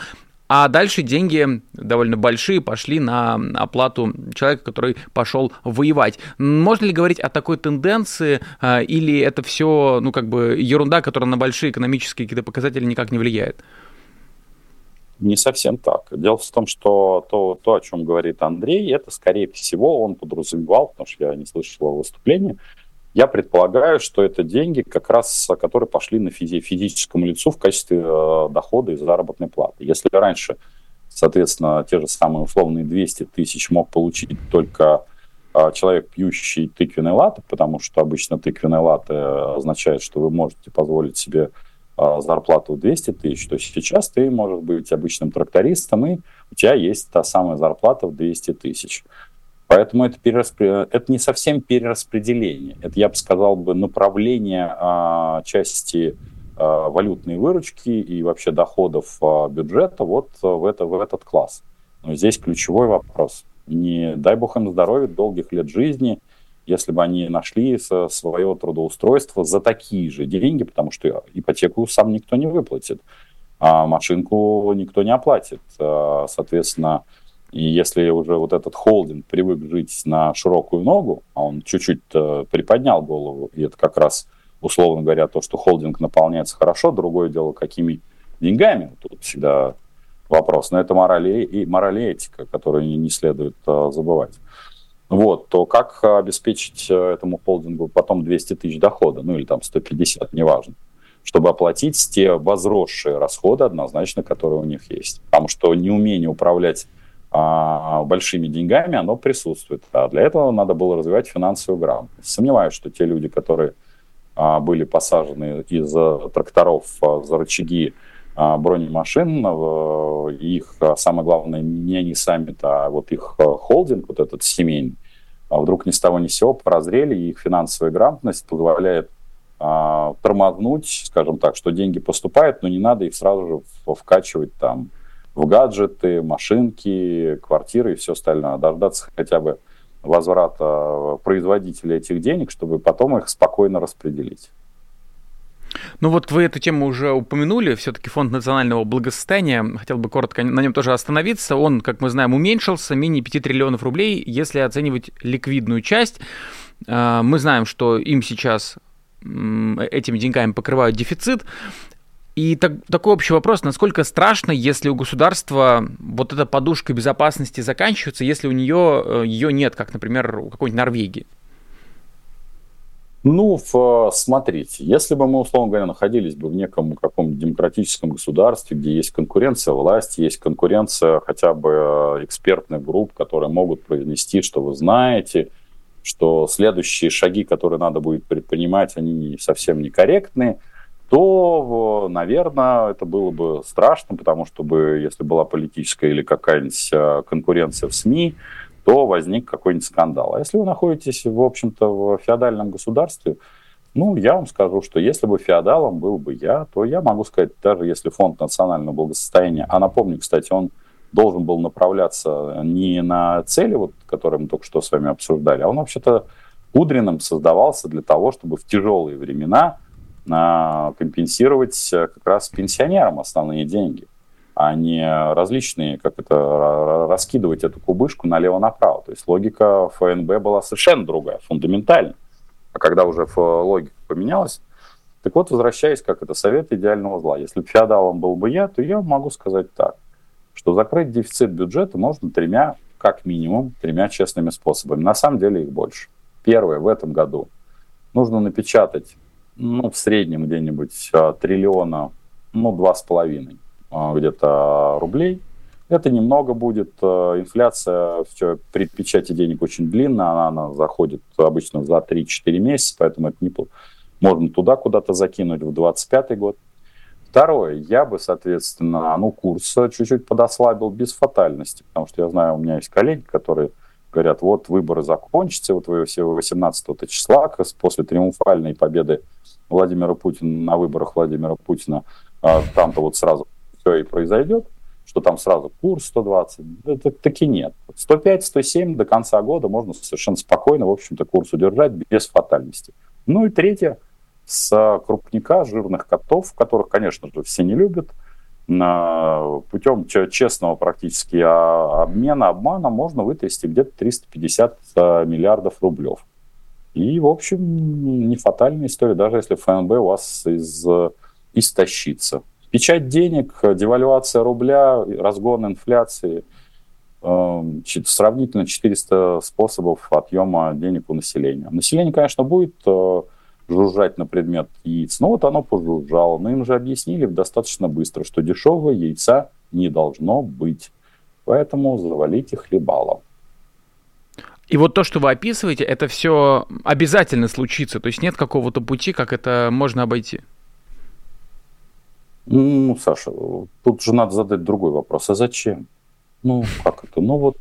а 0.53 0.67
дальше 0.67 1.01
деньги 1.01 1.61
довольно 1.71 2.17
большие 2.17 2.59
пошли 2.59 2.99
на 2.99 3.35
оплату 3.53 4.13
человека, 4.35 4.65
который 4.65 4.97
пошел 5.13 5.53
воевать. 5.63 6.19
Можно 6.37 6.87
ли 6.87 6.91
говорить 6.91 7.21
о 7.21 7.29
такой 7.29 7.55
тенденции, 7.55 8.41
а, 8.59 8.81
или 8.81 9.17
это 9.19 9.43
все, 9.43 10.01
ну, 10.01 10.11
как 10.11 10.27
бы 10.27 10.57
ерунда, 10.59 11.01
которая 11.01 11.29
на 11.29 11.37
большие 11.37 11.71
экономические 11.71 12.27
какие-то 12.27 12.43
показатели 12.43 12.83
никак 12.83 13.13
не 13.13 13.17
влияет? 13.17 13.63
Не 15.21 15.37
совсем 15.37 15.77
так. 15.77 16.09
Дело 16.11 16.37
в 16.37 16.51
том, 16.51 16.67
что 16.67 17.25
то, 17.29 17.57
то, 17.63 17.75
о 17.75 17.79
чем 17.79 18.03
говорит 18.03 18.43
Андрей, 18.43 18.93
это, 18.93 19.09
скорее 19.09 19.47
всего, 19.47 20.03
он 20.03 20.15
подразумевал, 20.15 20.87
потому 20.87 21.07
что 21.07 21.27
я 21.27 21.35
не 21.35 21.45
слышал 21.45 21.87
его 21.87 21.97
выступления, 21.99 22.57
я 23.13 23.27
предполагаю, 23.27 23.99
что 23.99 24.23
это 24.23 24.43
деньги, 24.43 24.83
как 24.83 25.09
раз, 25.09 25.47
которые 25.59 25.87
пошли 25.87 26.19
на 26.19 26.29
физи- 26.29 26.61
физическому 26.61 27.25
лицу 27.25 27.51
в 27.51 27.57
качестве 27.57 28.01
э, 28.03 28.47
дохода 28.49 28.93
и 28.93 28.95
заработной 28.95 29.49
платы. 29.49 29.83
Если 29.83 30.07
раньше, 30.11 30.55
соответственно, 31.09 31.85
те 31.89 31.99
же 31.99 32.07
самые 32.07 32.43
условные 32.43 32.85
200 32.85 33.25
тысяч 33.25 33.69
мог 33.69 33.89
получить 33.89 34.37
только 34.49 35.03
э, 35.53 35.71
человек, 35.73 36.09
пьющий 36.09 36.69
тыквенный 36.69 37.11
латы, 37.11 37.41
потому 37.49 37.79
что 37.79 37.99
обычно 37.99 38.39
тыквенный 38.39 38.79
латы 38.79 39.13
означает, 39.13 40.01
что 40.01 40.21
вы 40.21 40.29
можете 40.29 40.71
позволить 40.71 41.17
себе 41.17 41.51
э, 41.97 42.21
зарплату 42.21 42.77
200 42.77 43.11
тысяч, 43.11 43.49
то 43.49 43.57
сейчас 43.57 44.09
ты 44.09 44.31
можешь 44.31 44.61
быть 44.61 44.89
обычным 44.93 45.31
трактористом, 45.31 46.05
и 46.05 46.19
у 46.49 46.55
тебя 46.55 46.75
есть 46.75 47.11
та 47.11 47.25
самая 47.25 47.57
зарплата 47.57 48.07
в 48.07 48.15
200 48.15 48.53
тысяч. 48.53 49.03
Поэтому 49.81 50.05
это, 50.05 50.19
перераспри... 50.19 50.83
это 50.91 51.11
не 51.11 51.17
совсем 51.17 51.59
перераспределение. 51.59 52.77
Это, 52.83 52.99
я 52.99 53.09
бы 53.09 53.15
сказал, 53.15 53.55
бы 53.55 53.73
направление 53.73 54.75
а, 54.77 55.41
части 55.43 56.15
а, 56.55 56.89
валютной 56.89 57.37
выручки 57.37 57.89
и 57.89 58.21
вообще 58.21 58.51
доходов 58.51 59.17
а, 59.23 59.47
бюджета 59.49 60.03
вот 60.03 60.29
в, 60.39 60.65
это, 60.67 60.85
в 60.85 61.01
этот 61.01 61.23
класс. 61.23 61.63
Но 62.03 62.13
здесь 62.13 62.37
ключевой 62.37 62.85
вопрос. 62.85 63.43
Не 63.65 64.15
дай 64.15 64.35
бог 64.35 64.55
им 64.55 64.69
здоровья, 64.71 65.07
долгих 65.07 65.51
лет 65.51 65.67
жизни, 65.67 66.19
если 66.67 66.91
бы 66.91 67.01
они 67.01 67.27
нашли 67.27 67.79
свое 67.79 68.55
трудоустройство 68.55 69.43
за 69.43 69.61
такие 69.61 70.11
же 70.11 70.27
деньги, 70.27 70.63
потому 70.63 70.91
что 70.91 71.23
ипотеку 71.33 71.87
сам 71.87 72.11
никто 72.11 72.35
не 72.35 72.45
выплатит, 72.45 73.01
а 73.57 73.87
машинку 73.87 74.71
никто 74.75 75.01
не 75.01 75.11
оплатит. 75.11 75.61
А, 75.79 76.27
соответственно, 76.29 77.03
и 77.51 77.63
если 77.63 78.09
уже 78.09 78.35
вот 78.35 78.53
этот 78.53 78.75
холдинг 78.75 79.25
привык 79.25 79.59
жить 79.69 80.01
на 80.05 80.33
широкую 80.33 80.83
ногу, 80.83 81.23
а 81.33 81.43
он 81.43 81.61
чуть-чуть 81.61 81.99
э, 82.13 82.45
приподнял 82.49 83.01
голову, 83.01 83.51
и 83.53 83.63
это 83.63 83.77
как 83.77 83.97
раз, 83.97 84.27
условно 84.61 85.03
говоря, 85.03 85.27
то, 85.27 85.41
что 85.41 85.57
холдинг 85.57 85.99
наполняется 85.99 86.55
хорошо, 86.55 86.91
другое 86.91 87.29
дело, 87.29 87.51
какими 87.51 87.99
деньгами, 88.39 88.95
тут 89.01 89.21
всегда 89.21 89.75
вопрос. 90.29 90.71
Но 90.71 90.79
это 90.79 90.95
мораль 90.95 91.27
и, 91.27 91.65
мораль 91.65 91.99
и 91.99 92.05
этика, 92.05 92.45
которую 92.45 92.87
не, 92.87 93.09
следует 93.09 93.55
э, 93.67 93.89
забывать. 93.91 94.39
Вот, 95.09 95.49
то 95.49 95.65
как 95.65 96.05
обеспечить 96.05 96.87
э, 96.89 96.95
этому 96.95 97.37
холдингу 97.43 97.89
потом 97.89 98.23
200 98.23 98.55
тысяч 98.55 98.79
дохода, 98.79 99.23
ну 99.23 99.37
или 99.37 99.43
там 99.43 99.61
150, 99.61 100.31
неважно, 100.31 100.73
чтобы 101.21 101.49
оплатить 101.49 101.97
те 102.11 102.31
возросшие 102.31 103.17
расходы 103.17 103.65
однозначно, 103.65 104.23
которые 104.23 104.61
у 104.61 104.63
них 104.63 104.89
есть. 104.89 105.21
Потому 105.23 105.49
что 105.49 105.75
неумение 105.75 106.29
управлять 106.29 106.87
а, 107.31 108.03
большими 108.03 108.47
деньгами, 108.47 108.97
оно 108.97 109.15
присутствует. 109.15 109.83
А 109.93 110.09
для 110.09 110.21
этого 110.21 110.51
надо 110.51 110.73
было 110.73 110.97
развивать 110.97 111.27
финансовую 111.27 111.79
грамотность. 111.79 112.29
Сомневаюсь, 112.29 112.73
что 112.73 112.89
те 112.89 113.05
люди, 113.05 113.29
которые 113.29 113.73
а, 114.35 114.59
были 114.59 114.83
посажены 114.83 115.63
из 115.69 115.91
тракторов 116.33 116.83
а, 117.01 117.21
за 117.23 117.37
рычаги 117.37 117.93
а, 118.35 118.57
бронемашин, 118.57 119.45
их, 120.37 120.75
самое 120.97 121.23
главное, 121.23 121.61
не 121.61 121.97
они 121.97 122.15
сами, 122.15 122.55
а 122.61 122.89
вот 122.89 123.11
их 123.11 123.35
а, 123.37 123.43
холдинг, 123.43 124.09
вот 124.09 124.19
этот 124.19 124.43
семейный, 124.43 124.95
вдруг 125.49 125.85
ни 125.85 125.91
с 125.91 125.99
того 125.99 126.19
ни 126.19 126.27
с 126.27 126.35
сего 126.35 126.53
прозрели, 126.53 127.15
и 127.15 127.29
их 127.29 127.39
финансовая 127.39 127.91
грамотность 127.91 128.45
позволяет 128.45 129.09
а, 129.63 130.15
тормознуть, 130.21 131.03
скажем 131.05 131.37
так, 131.37 131.55
что 131.55 131.71
деньги 131.71 131.99
поступают, 131.99 132.63
но 132.63 132.67
не 132.67 132.79
надо 132.79 133.05
их 133.05 133.15
сразу 133.15 133.47
же 133.47 133.93
вкачивать 133.93 134.53
там 134.55 134.89
в 135.35 135.45
гаджеты, 135.45 136.21
машинки, 136.21 137.39
квартиры 137.41 137.93
и 137.93 137.95
все 137.95 138.13
остальное. 138.13 138.57
Дождаться 138.57 139.09
хотя 139.15 139.39
бы 139.39 139.59
возврата 140.03 141.17
производителя 141.23 141.97
этих 141.97 142.21
денег, 142.21 142.51
чтобы 142.51 142.79
потом 142.79 143.17
их 143.17 143.29
спокойно 143.29 143.79
распределить. 143.79 144.49
Ну 146.01 146.09
вот 146.09 146.31
вы 146.31 146.43
эту 146.43 146.59
тему 146.59 146.85
уже 146.85 147.11
упомянули, 147.11 147.75
все-таки 147.75 148.09
фонд 148.09 148.31
национального 148.31 148.83
благосостояния, 148.83 149.63
хотел 149.77 149.97
бы 149.97 150.09
коротко 150.09 150.43
на 150.43 150.59
нем 150.59 150.73
тоже 150.73 150.91
остановиться, 150.91 151.55
он, 151.55 151.81
как 151.81 152.01
мы 152.01 152.09
знаем, 152.09 152.33
уменьшился, 152.33 152.95
менее 152.95 153.23
5 153.23 153.43
триллионов 153.43 153.83
рублей, 153.83 154.21
если 154.25 154.59
оценивать 154.59 155.11
ликвидную 155.21 155.81
часть. 155.81 156.19
А, 156.87 157.23
мы 157.23 157.39
знаем, 157.39 157.65
что 157.65 157.97
им 157.97 158.21
сейчас 158.21 158.77
этими 159.23 160.17
деньгами 160.17 160.51
покрывают 160.51 160.95
дефицит. 160.95 161.45
И 162.35 162.55
так, 162.55 162.73
такой 162.89 163.13
общий 163.13 163.33
вопрос, 163.33 163.63
насколько 163.63 164.03
страшно, 164.05 164.51
если 164.51 164.87
у 164.87 164.95
государства 164.95 165.85
вот 165.99 166.31
эта 166.31 166.45
подушка 166.45 166.93
безопасности 166.93 167.59
заканчивается, 167.59 168.23
если 168.23 168.47
у 168.47 168.51
нее 168.51 169.03
э, 169.05 169.23
ее 169.25 169.51
нет, 169.51 169.75
как, 169.75 169.93
например, 169.93 170.39
у 170.39 170.49
какой-нибудь 170.49 170.77
Норвегии? 170.77 171.25
Ну, 173.23 173.59
в, 173.71 174.11
смотрите, 174.13 174.83
если 174.83 175.13
бы 175.13 175.27
мы, 175.27 175.41
условно 175.41 175.67
говоря, 175.67 175.85
находились 175.85 176.33
бы 176.33 176.47
в 176.47 176.55
неком 176.55 176.95
каком 176.95 177.37
демократическом 177.37 178.11
государстве, 178.11 178.75
где 178.77 178.95
есть 178.95 179.11
конкуренция 179.11 179.73
власти, 179.73 180.21
есть 180.21 180.37
конкуренция 180.37 181.19
хотя 181.19 181.53
бы 181.53 181.69
э, 181.69 182.23
экспертных 182.23 182.81
групп, 182.81 183.13
которые 183.13 183.51
могут 183.51 183.83
произнести, 183.83 184.41
что 184.41 184.63
вы 184.63 184.73
знаете, 184.73 185.49
что 186.01 186.47
следующие 186.47 187.11
шаги, 187.11 187.43
которые 187.43 187.77
надо 187.77 187.99
будет 187.99 188.23
предпринимать, 188.23 188.93
они 188.95 189.37
совсем 189.39 189.81
некорректны, 189.81 190.57
то, 191.11 192.07
наверное, 192.09 192.91
это 192.91 193.03
было 193.03 193.31
бы 193.31 193.63
страшно, 193.65 194.15
потому 194.15 194.45
что 194.45 194.63
бы, 194.63 195.01
если 195.03 195.25
была 195.25 195.43
политическая 195.43 196.09
или 196.09 196.21
какая-нибудь 196.21 196.89
э, 196.93 197.23
конкуренция 197.27 197.89
в 197.89 197.93
СМИ, 197.93 198.35
то 198.85 199.05
возник 199.05 199.43
какой-нибудь 199.43 199.85
скандал. 199.85 200.35
А 200.35 200.39
если 200.39 200.57
вы 200.57 200.63
находитесь, 200.63 201.25
в 201.25 201.41
общем-то, 201.41 201.93
в 201.93 202.17
феодальном 202.25 202.71
государстве, 202.71 203.35
ну, 203.93 204.15
я 204.15 204.35
вам 204.35 204.47
скажу, 204.47 204.81
что 204.81 205.01
если 205.01 205.27
бы 205.27 205.37
феодалом 205.37 205.99
был 205.99 206.17
бы 206.17 206.33
я, 206.33 206.65
то 206.73 206.85
я 206.85 207.01
могу 207.01 207.25
сказать, 207.25 207.51
даже 207.61 207.85
если 207.85 208.09
фонд 208.09 208.39
национального 208.39 208.95
благосостояния, 208.95 209.65
а 209.67 209.79
напомню, 209.79 210.17
кстати, 210.17 210.53
он 210.53 210.69
должен 211.11 211.43
был 211.43 211.59
направляться 211.59 212.61
не 212.63 213.01
на 213.01 213.43
цели, 213.43 213.75
вот, 213.75 213.91
которые 214.05 214.39
мы 214.39 214.47
только 214.47 214.63
что 214.65 214.79
с 214.79 214.89
вами 214.89 215.09
обсуждали, 215.09 215.61
а 215.61 215.67
он 215.67 215.75
вообще-то 215.75 216.27
Кудриным 216.71 217.19
создавался 217.19 217.89
для 217.89 218.01
того, 218.01 218.31
чтобы 218.31 218.55
в 218.55 218.65
тяжелые 218.65 219.17
времена 219.17 219.59
а, 219.71 219.90
компенсировать 220.25 221.89
как 221.91 222.25
раз 222.25 222.49
пенсионерам 222.49 223.19
основные 223.19 223.65
деньги 223.65 224.07
а 224.53 224.75
не 224.75 225.03
различные, 225.33 225.97
как 225.97 226.13
это, 226.17 227.07
раскидывать 227.09 227.63
эту 227.63 227.79
кубышку 227.79 228.27
налево-направо. 228.27 229.01
То 229.03 229.11
есть 229.11 229.27
логика 229.27 229.89
ФНБ 229.89 230.39
была 230.39 230.61
совершенно 230.61 231.05
другая, 231.05 231.39
фундаментальная. 231.47 232.15
А 232.73 232.79
когда 232.79 233.05
уже 233.05 233.25
логика 233.35 233.93
поменялась, 234.07 234.61
так 235.23 235.35
вот, 235.35 235.51
возвращаясь, 235.51 236.01
как 236.01 236.21
это, 236.21 236.33
совет 236.33 236.71
идеального 236.71 237.19
зла. 237.19 237.37
Если 237.37 237.59
бы 237.59 237.65
феодалом 237.67 238.19
был 238.19 238.35
бы 238.35 238.49
я, 238.49 238.67
то 238.67 238.81
я 238.81 239.01
могу 239.01 239.29
сказать 239.29 239.73
так, 239.73 239.95
что 240.53 240.73
закрыть 240.73 241.11
дефицит 241.11 241.51
бюджета 241.51 241.97
можно 241.97 242.29
тремя, 242.31 242.75
как 242.97 243.25
минимум, 243.25 243.73
тремя 243.81 244.09
честными 244.09 244.49
способами. 244.49 245.03
На 245.03 245.13
самом 245.13 245.39
деле 245.39 245.63
их 245.63 245.69
больше. 245.69 246.09
Первое, 246.43 246.79
в 246.79 246.87
этом 246.87 247.13
году 247.13 247.49
нужно 248.13 248.39
напечатать, 248.39 249.15
ну, 249.55 249.89
в 249.89 249.97
среднем 249.97 250.45
где-нибудь 250.45 251.09
а, 251.13 251.33
триллиона, 251.33 252.11
ну, 252.53 252.75
два 252.75 252.93
с 252.93 253.01
половиной 253.03 253.57
а, 253.89 254.13
где-то 254.13 254.97
рублей. 254.99 255.41
Это 255.89 256.09
немного 256.09 256.53
будет. 256.53 256.93
Э, 257.01 257.35
инфляция 257.37 258.23
все, 258.33 258.59
при 258.71 258.85
печати 258.85 259.33
денег 259.33 259.61
очень 259.61 259.91
длинная, 259.91 260.27
она, 260.27 260.47
она 260.47 260.73
заходит 260.73 261.21
обычно 261.35 261.83
за 261.83 261.97
3-4 261.97 262.59
месяца, 262.59 262.95
поэтому 262.97 263.27
это 263.27 263.37
не 263.41 263.49
можно 264.21 264.49
туда 264.49 264.77
куда-то 264.77 265.13
закинуть 265.13 265.61
в 265.61 265.73
25 265.73 266.37
год. 266.37 266.57
Второе, 267.29 267.75
я 267.75 268.05
бы, 268.05 268.19
соответственно, 268.19 269.17
ну, 269.17 269.31
курс 269.31 269.75
чуть-чуть 269.91 270.25
подослабил 270.25 270.89
без 270.89 271.13
фатальности, 271.13 271.83
потому 271.89 272.07
что 272.07 272.21
я 272.21 272.29
знаю, 272.29 272.55
у 272.55 272.57
меня 272.57 272.75
есть 272.75 272.89
коллеги, 272.89 273.21
которые 273.21 273.71
говорят, 274.11 274.41
вот 274.41 274.69
выборы 274.69 275.03
закончатся, 275.03 275.73
вот 275.73 275.87
вы 275.87 276.05
все 276.05 276.23
18 276.23 277.09
числа, 277.09 277.53
после 277.79 278.03
триумфальной 278.03 278.75
победы 278.75 279.21
Владимира 279.69 280.13
Путина 280.13 280.71
на 280.71 280.77
выборах 280.77 281.15
Владимира 281.15 281.55
Путина, 281.55 282.03
а, 282.41 282.61
там-то 282.75 283.01
вот 283.01 283.15
сразу 283.15 283.47
все 283.79 283.95
и 283.95 284.03
произойдет, 284.03 284.65
что 285.05 285.21
там 285.21 285.37
сразу 285.37 285.71
курс 285.81 286.05
120, 286.05 286.65
это 286.85 287.11
таки 287.11 287.47
нет. 287.47 287.73
105-107 287.95 288.95
до 288.95 289.05
конца 289.05 289.41
года 289.41 289.67
можно 289.67 289.93
совершенно 289.93 290.37
спокойно, 290.37 290.85
в 290.85 290.91
общем-то, 290.91 291.25
курс 291.25 291.53
удержать 291.53 291.91
без 291.91 292.27
фатальности. 292.27 292.93
Ну 293.25 293.45
и 293.45 293.49
третье, 293.49 293.97
с 294.45 295.01
крупника 295.05 295.63
жирных 295.65 296.07
котов, 296.07 296.53
которых, 296.53 296.89
конечно 296.89 297.29
же, 297.33 297.43
все 297.43 297.63
не 297.63 297.75
любят, 297.75 298.09
путем 299.69 300.05
честного 300.05 300.75
практически 300.75 301.37
а, 301.37 302.03
обмена, 302.03 302.49
обмана 302.49 302.89
можно 302.89 303.23
вытрясти 303.23 303.67
где-то 303.67 303.91
350 303.97 304.79
э, 304.95 305.25
миллиардов 305.25 305.75
рублев. 305.81 306.25
И, 306.93 307.19
в 307.19 307.27
общем, 307.27 308.29
не 308.29 308.35
фатальная 308.35 308.87
история, 308.87 309.15
даже 309.15 309.37
если 309.37 309.55
ФНБ 309.55 309.91
у 309.91 310.05
вас 310.05 310.45
из, 310.45 310.85
истощится. 311.53 312.43
Печать 312.69 313.07
денег, 313.07 313.53
девальвация 313.75 314.43
рубля, 314.43 315.03
разгон 315.03 315.65
инфляции, 315.65 316.43
эм, 317.21 317.83
сравнительно 317.85 318.65
400 318.65 319.39
способов 319.43 320.07
отъема 320.11 320.73
денег 320.73 321.09
у 321.09 321.13
населения. 321.13 321.67
Население, 321.69 322.13
конечно, 322.13 322.43
будет 322.43 322.75
э, 322.85 323.21
жужжать 323.71 324.17
на 324.17 324.25
предмет 324.25 324.69
яиц, 324.83 325.19
но 325.19 325.29
вот 325.29 325.43
оно 325.43 325.63
пожужжало. 325.63 326.37
Но 326.37 326.51
им 326.51 326.65
же 326.65 326.75
объяснили 326.75 327.25
достаточно 327.25 327.87
быстро, 327.87 328.23
что 328.23 328.41
дешевого 328.41 328.91
яйца 328.91 329.49
не 329.71 329.89
должно 329.89 330.41
быть. 330.41 330.91
Поэтому 331.45 331.97
завалите 331.97 332.57
хлебалом. 332.57 333.21
И 334.67 334.77
вот 334.77 334.93
то, 334.93 335.03
что 335.03 335.19
вы 335.19 335.31
описываете, 335.31 335.83
это 335.83 336.07
все 336.07 336.65
обязательно 336.83 337.47
случится. 337.47 337.99
То 337.99 338.07
есть 338.07 338.21
нет 338.21 338.37
какого-то 338.37 338.79
пути, 338.79 339.11
как 339.11 339.33
это 339.33 339.69
можно 339.71 340.03
обойти. 340.03 340.41
Ну, 342.45 342.97
Саша, 342.97 343.31
тут 343.83 344.01
же 344.01 344.13
надо 344.13 344.31
задать 344.31 344.63
другой 344.63 344.91
вопрос. 344.91 345.29
А 345.29 345.35
зачем? 345.35 345.87
Ну, 346.43 346.63
как 346.83 347.03
это? 347.03 347.21
Ну 347.21 347.37
вот, 347.37 347.57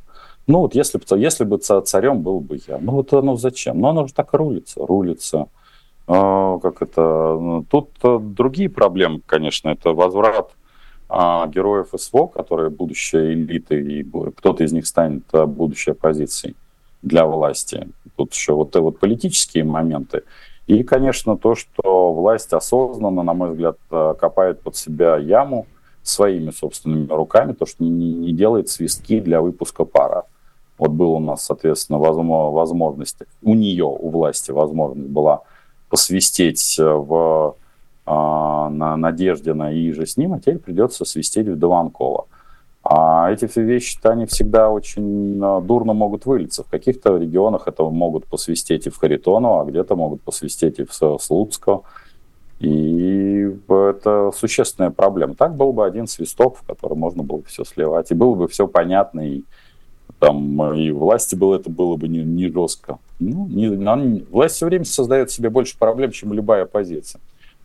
ну 0.46 0.60
вот 0.60 0.74
если, 0.74 1.00
если 1.18 1.44
бы 1.44 1.58
царем 1.58 2.22
был 2.22 2.40
бы 2.40 2.60
я, 2.66 2.78
ну 2.78 2.92
вот 2.92 3.12
оно 3.12 3.36
зачем? 3.36 3.80
Ну 3.80 3.88
оно 3.88 4.06
же 4.06 4.14
так 4.14 4.32
рулится, 4.32 4.84
рулится. 4.86 5.48
А, 6.12 6.58
как 6.58 6.82
это? 6.82 7.00
Ну, 7.00 7.64
тут 7.70 7.90
э, 8.02 8.18
другие 8.20 8.68
проблемы, 8.68 9.20
конечно, 9.24 9.68
это 9.68 9.90
возврат 9.90 10.50
а, 11.08 11.46
героев 11.46 11.90
СВО, 11.96 12.26
которые 12.26 12.70
будущая 12.70 13.32
элита, 13.32 13.76
и 13.76 14.02
кто-то 14.02 14.64
из 14.64 14.72
них 14.72 14.88
станет 14.88 15.22
а, 15.32 15.46
будущей 15.46 15.92
оппозицией 15.92 16.56
для 17.02 17.26
власти. 17.26 17.86
Тут 18.16 18.34
еще 18.34 18.54
вот, 18.54 18.74
вот 18.74 18.98
политические 18.98 19.62
моменты. 19.62 20.24
И, 20.66 20.82
конечно, 20.82 21.36
то, 21.36 21.54
что 21.54 22.12
власть 22.12 22.52
осознанно, 22.52 23.22
на 23.22 23.32
мой 23.32 23.50
взгляд, 23.50 23.78
э, 23.92 24.14
копает 24.18 24.62
под 24.62 24.74
себя 24.74 25.16
яму 25.16 25.68
своими 26.02 26.50
собственными 26.50 27.06
руками, 27.06 27.52
то, 27.52 27.66
что 27.66 27.84
не, 27.84 28.12
не 28.12 28.32
делает 28.32 28.68
свистки 28.68 29.20
для 29.20 29.40
выпуска 29.40 29.84
пара. 29.84 30.24
Вот 30.76 30.90
был 30.90 31.12
у 31.12 31.20
нас, 31.20 31.44
соответственно, 31.44 32.00
возможность, 32.00 33.18
у 33.42 33.54
нее, 33.54 33.84
у 33.84 34.08
власти 34.08 34.50
возможность 34.50 35.10
была 35.10 35.42
посвистеть 35.90 36.78
э, 36.78 36.84
в, 36.84 37.56
а, 38.06 38.70
на 38.70 38.96
Надежде 38.96 39.52
на 39.52 39.72
и 39.72 39.92
же 39.92 40.06
с 40.06 40.16
ним, 40.16 40.32
а 40.32 40.38
теперь 40.38 40.58
придется 40.58 41.04
свистеть 41.04 41.48
в 41.48 41.56
Дованкова. 41.56 42.26
А 42.82 43.30
эти 43.30 43.46
все 43.46 43.62
вещи-то, 43.62 44.10
они 44.10 44.24
всегда 44.24 44.70
очень 44.70 45.38
а, 45.42 45.60
дурно 45.60 45.92
могут 45.92 46.24
вылиться. 46.24 46.64
В 46.64 46.68
каких-то 46.68 47.18
регионах 47.18 47.68
это 47.68 47.84
могут 47.84 48.26
посвистеть 48.26 48.86
и 48.86 48.90
в 48.90 48.96
Харитоново, 48.96 49.62
а 49.62 49.64
где-то 49.66 49.96
могут 49.96 50.22
посвистеть 50.22 50.78
и 50.78 50.84
в 50.84 51.18
Слуцко. 51.20 51.82
И 52.60 53.56
это 53.68 54.32
существенная 54.36 54.90
проблема. 54.90 55.34
Так 55.34 55.56
был 55.56 55.72
бы 55.72 55.86
один 55.86 56.06
свисток, 56.06 56.58
в 56.58 56.66
который 56.66 56.96
можно 56.96 57.22
было 57.22 57.42
все 57.44 57.64
сливать, 57.64 58.10
и 58.10 58.14
было 58.14 58.34
бы 58.34 58.48
все 58.48 58.66
понятно, 58.68 59.26
и 59.26 59.44
там 60.18 60.74
и 60.74 60.90
власти 60.90 61.34
было 61.34 61.56
это 61.56 61.70
было 61.70 61.96
бы 61.96 62.08
не, 62.08 62.24
не 62.24 62.50
жестко. 62.50 62.98
Ну, 63.18 63.46
не, 63.46 63.68
не, 63.68 64.26
власть 64.30 64.56
все 64.56 64.66
время 64.66 64.84
создает 64.84 65.30
себе 65.30 65.50
больше 65.50 65.78
проблем, 65.78 66.10
чем 66.10 66.32
любая 66.32 66.64
оппозиция. 66.64 67.20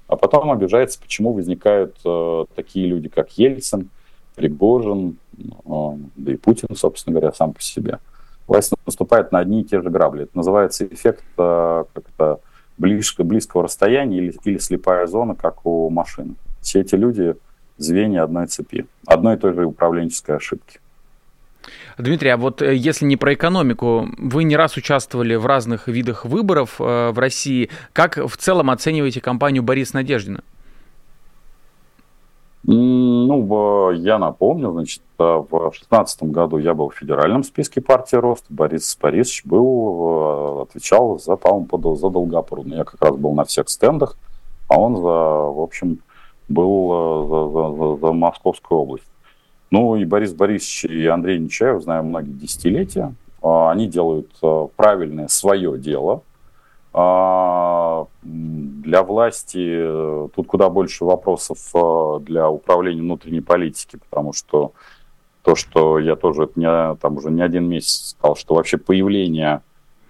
А 0.08 0.16
потом 0.16 0.52
обижается, 0.52 1.00
почему 1.00 1.34
возникают 1.34 1.96
э, 2.06 2.46
такие 2.56 2.88
люди, 2.88 3.10
как 3.10 3.32
Ельцин, 3.38 3.90
Пригожин, 4.36 5.18
да 5.36 6.32
и 6.32 6.36
Путин, 6.36 6.76
собственно 6.76 7.18
говоря, 7.18 7.34
сам 7.34 7.54
по 7.54 7.62
себе. 7.62 8.00
власть 8.48 8.74
наступает 8.86 9.32
на 9.32 9.40
одни 9.40 9.62
и 9.62 9.64
те 9.64 9.82
же 9.82 9.90
грабли. 9.90 10.24
Это 10.24 10.38
называется 10.38 10.86
эффект 10.86 11.24
как-то 11.36 12.40
близко, 12.78 13.24
близкого 13.24 13.64
расстояния 13.64 14.18
или, 14.18 14.36
или 14.44 14.58
слепая 14.58 15.08
зона, 15.08 15.36
как 15.36 15.66
у 15.66 15.90
машины. 15.90 16.36
Все 16.62 16.82
эти 16.82 16.96
люди 16.96 17.36
звенья 17.78 18.24
одной 18.24 18.48
цепи, 18.48 18.86
одной 19.06 19.36
и 19.36 19.38
той 19.38 19.54
же 19.54 19.66
управленческой 19.66 20.38
ошибки. 20.38 20.80
Дмитрий, 21.98 22.30
а 22.30 22.38
вот 22.38 22.62
э, 22.62 22.76
если 22.76 23.06
не 23.06 23.18
про 23.18 23.34
экономику, 23.34 24.08
вы 24.18 24.44
не 24.44 24.56
раз 24.56 24.78
участвовали 24.78 25.36
в 25.36 25.46
разных 25.46 25.88
видах 25.88 26.26
выборов 26.26 26.80
э, 26.80 27.12
в 27.12 27.20
России. 27.20 27.70
Как 27.94 28.18
в 28.18 28.38
целом 28.38 28.70
оцениваете 28.70 29.22
кампанию 29.22 29.64
Борис 29.64 29.94
Надеждина? 29.94 30.42
Ну, 32.68 33.92
я 33.92 34.18
напомню, 34.18 34.72
значит, 34.72 35.02
э, 35.20 35.24
в 35.24 35.48
2016 35.50 36.24
году 36.24 36.58
я 36.58 36.74
был 36.74 36.90
в 36.90 36.96
федеральном 36.96 37.44
списке 37.44 37.82
партии 37.82 38.16
Рост, 38.16 38.46
Борис 38.50 38.98
Борисович 39.00 39.46
был, 39.46 40.62
отвечал 40.62 41.20
за, 41.20 41.36
по-моему, 41.36 41.96
за 41.96 42.10
Долгопрудно. 42.10 42.76
Я 42.76 42.84
как 42.84 43.02
раз 43.02 43.16
был 43.16 43.34
на 43.34 43.46
всех 43.46 43.70
стендах, 43.70 44.18
а 44.68 44.80
он, 44.80 44.96
за, 44.96 45.02
в 45.02 45.62
общем, 45.62 46.00
был 46.50 47.28
за, 47.28 47.98
за, 47.98 48.08
за 48.08 48.14
Московскую 48.14 48.82
область. 48.82 49.15
Ну 49.76 49.98
и 49.98 50.06
Борис 50.06 50.34
Борисович 50.34 50.86
и 50.86 51.06
Андрей 51.06 51.38
Нечаев, 51.38 51.84
знаю 51.84 52.06
многие 52.06 52.32
десятилетия, 52.32 53.14
а, 53.42 53.72
они 53.72 53.88
делают 53.88 54.32
а, 54.42 54.68
правильное 54.74 55.28
свое 55.28 55.78
дело. 55.78 56.24
А, 56.94 58.08
для 58.24 59.04
власти 59.04 59.60
э, 59.60 60.30
тут 60.34 60.48
куда 60.48 60.70
больше 60.70 61.04
вопросов 61.04 61.60
для 62.24 62.50
управления 62.50 63.02
внутренней 63.02 63.42
политики, 63.42 64.00
потому 64.10 64.32
что 64.32 64.72
то, 65.42 65.56
что 65.56 66.00
я 66.00 66.16
тоже 66.16 66.50
не, 66.56 66.96
там 66.96 67.18
уже 67.18 67.30
не 67.30 67.42
один 67.42 67.68
месяц 67.68 68.16
сказал, 68.18 68.38
что 68.38 68.56
вообще 68.56 68.78
появление 68.78 69.62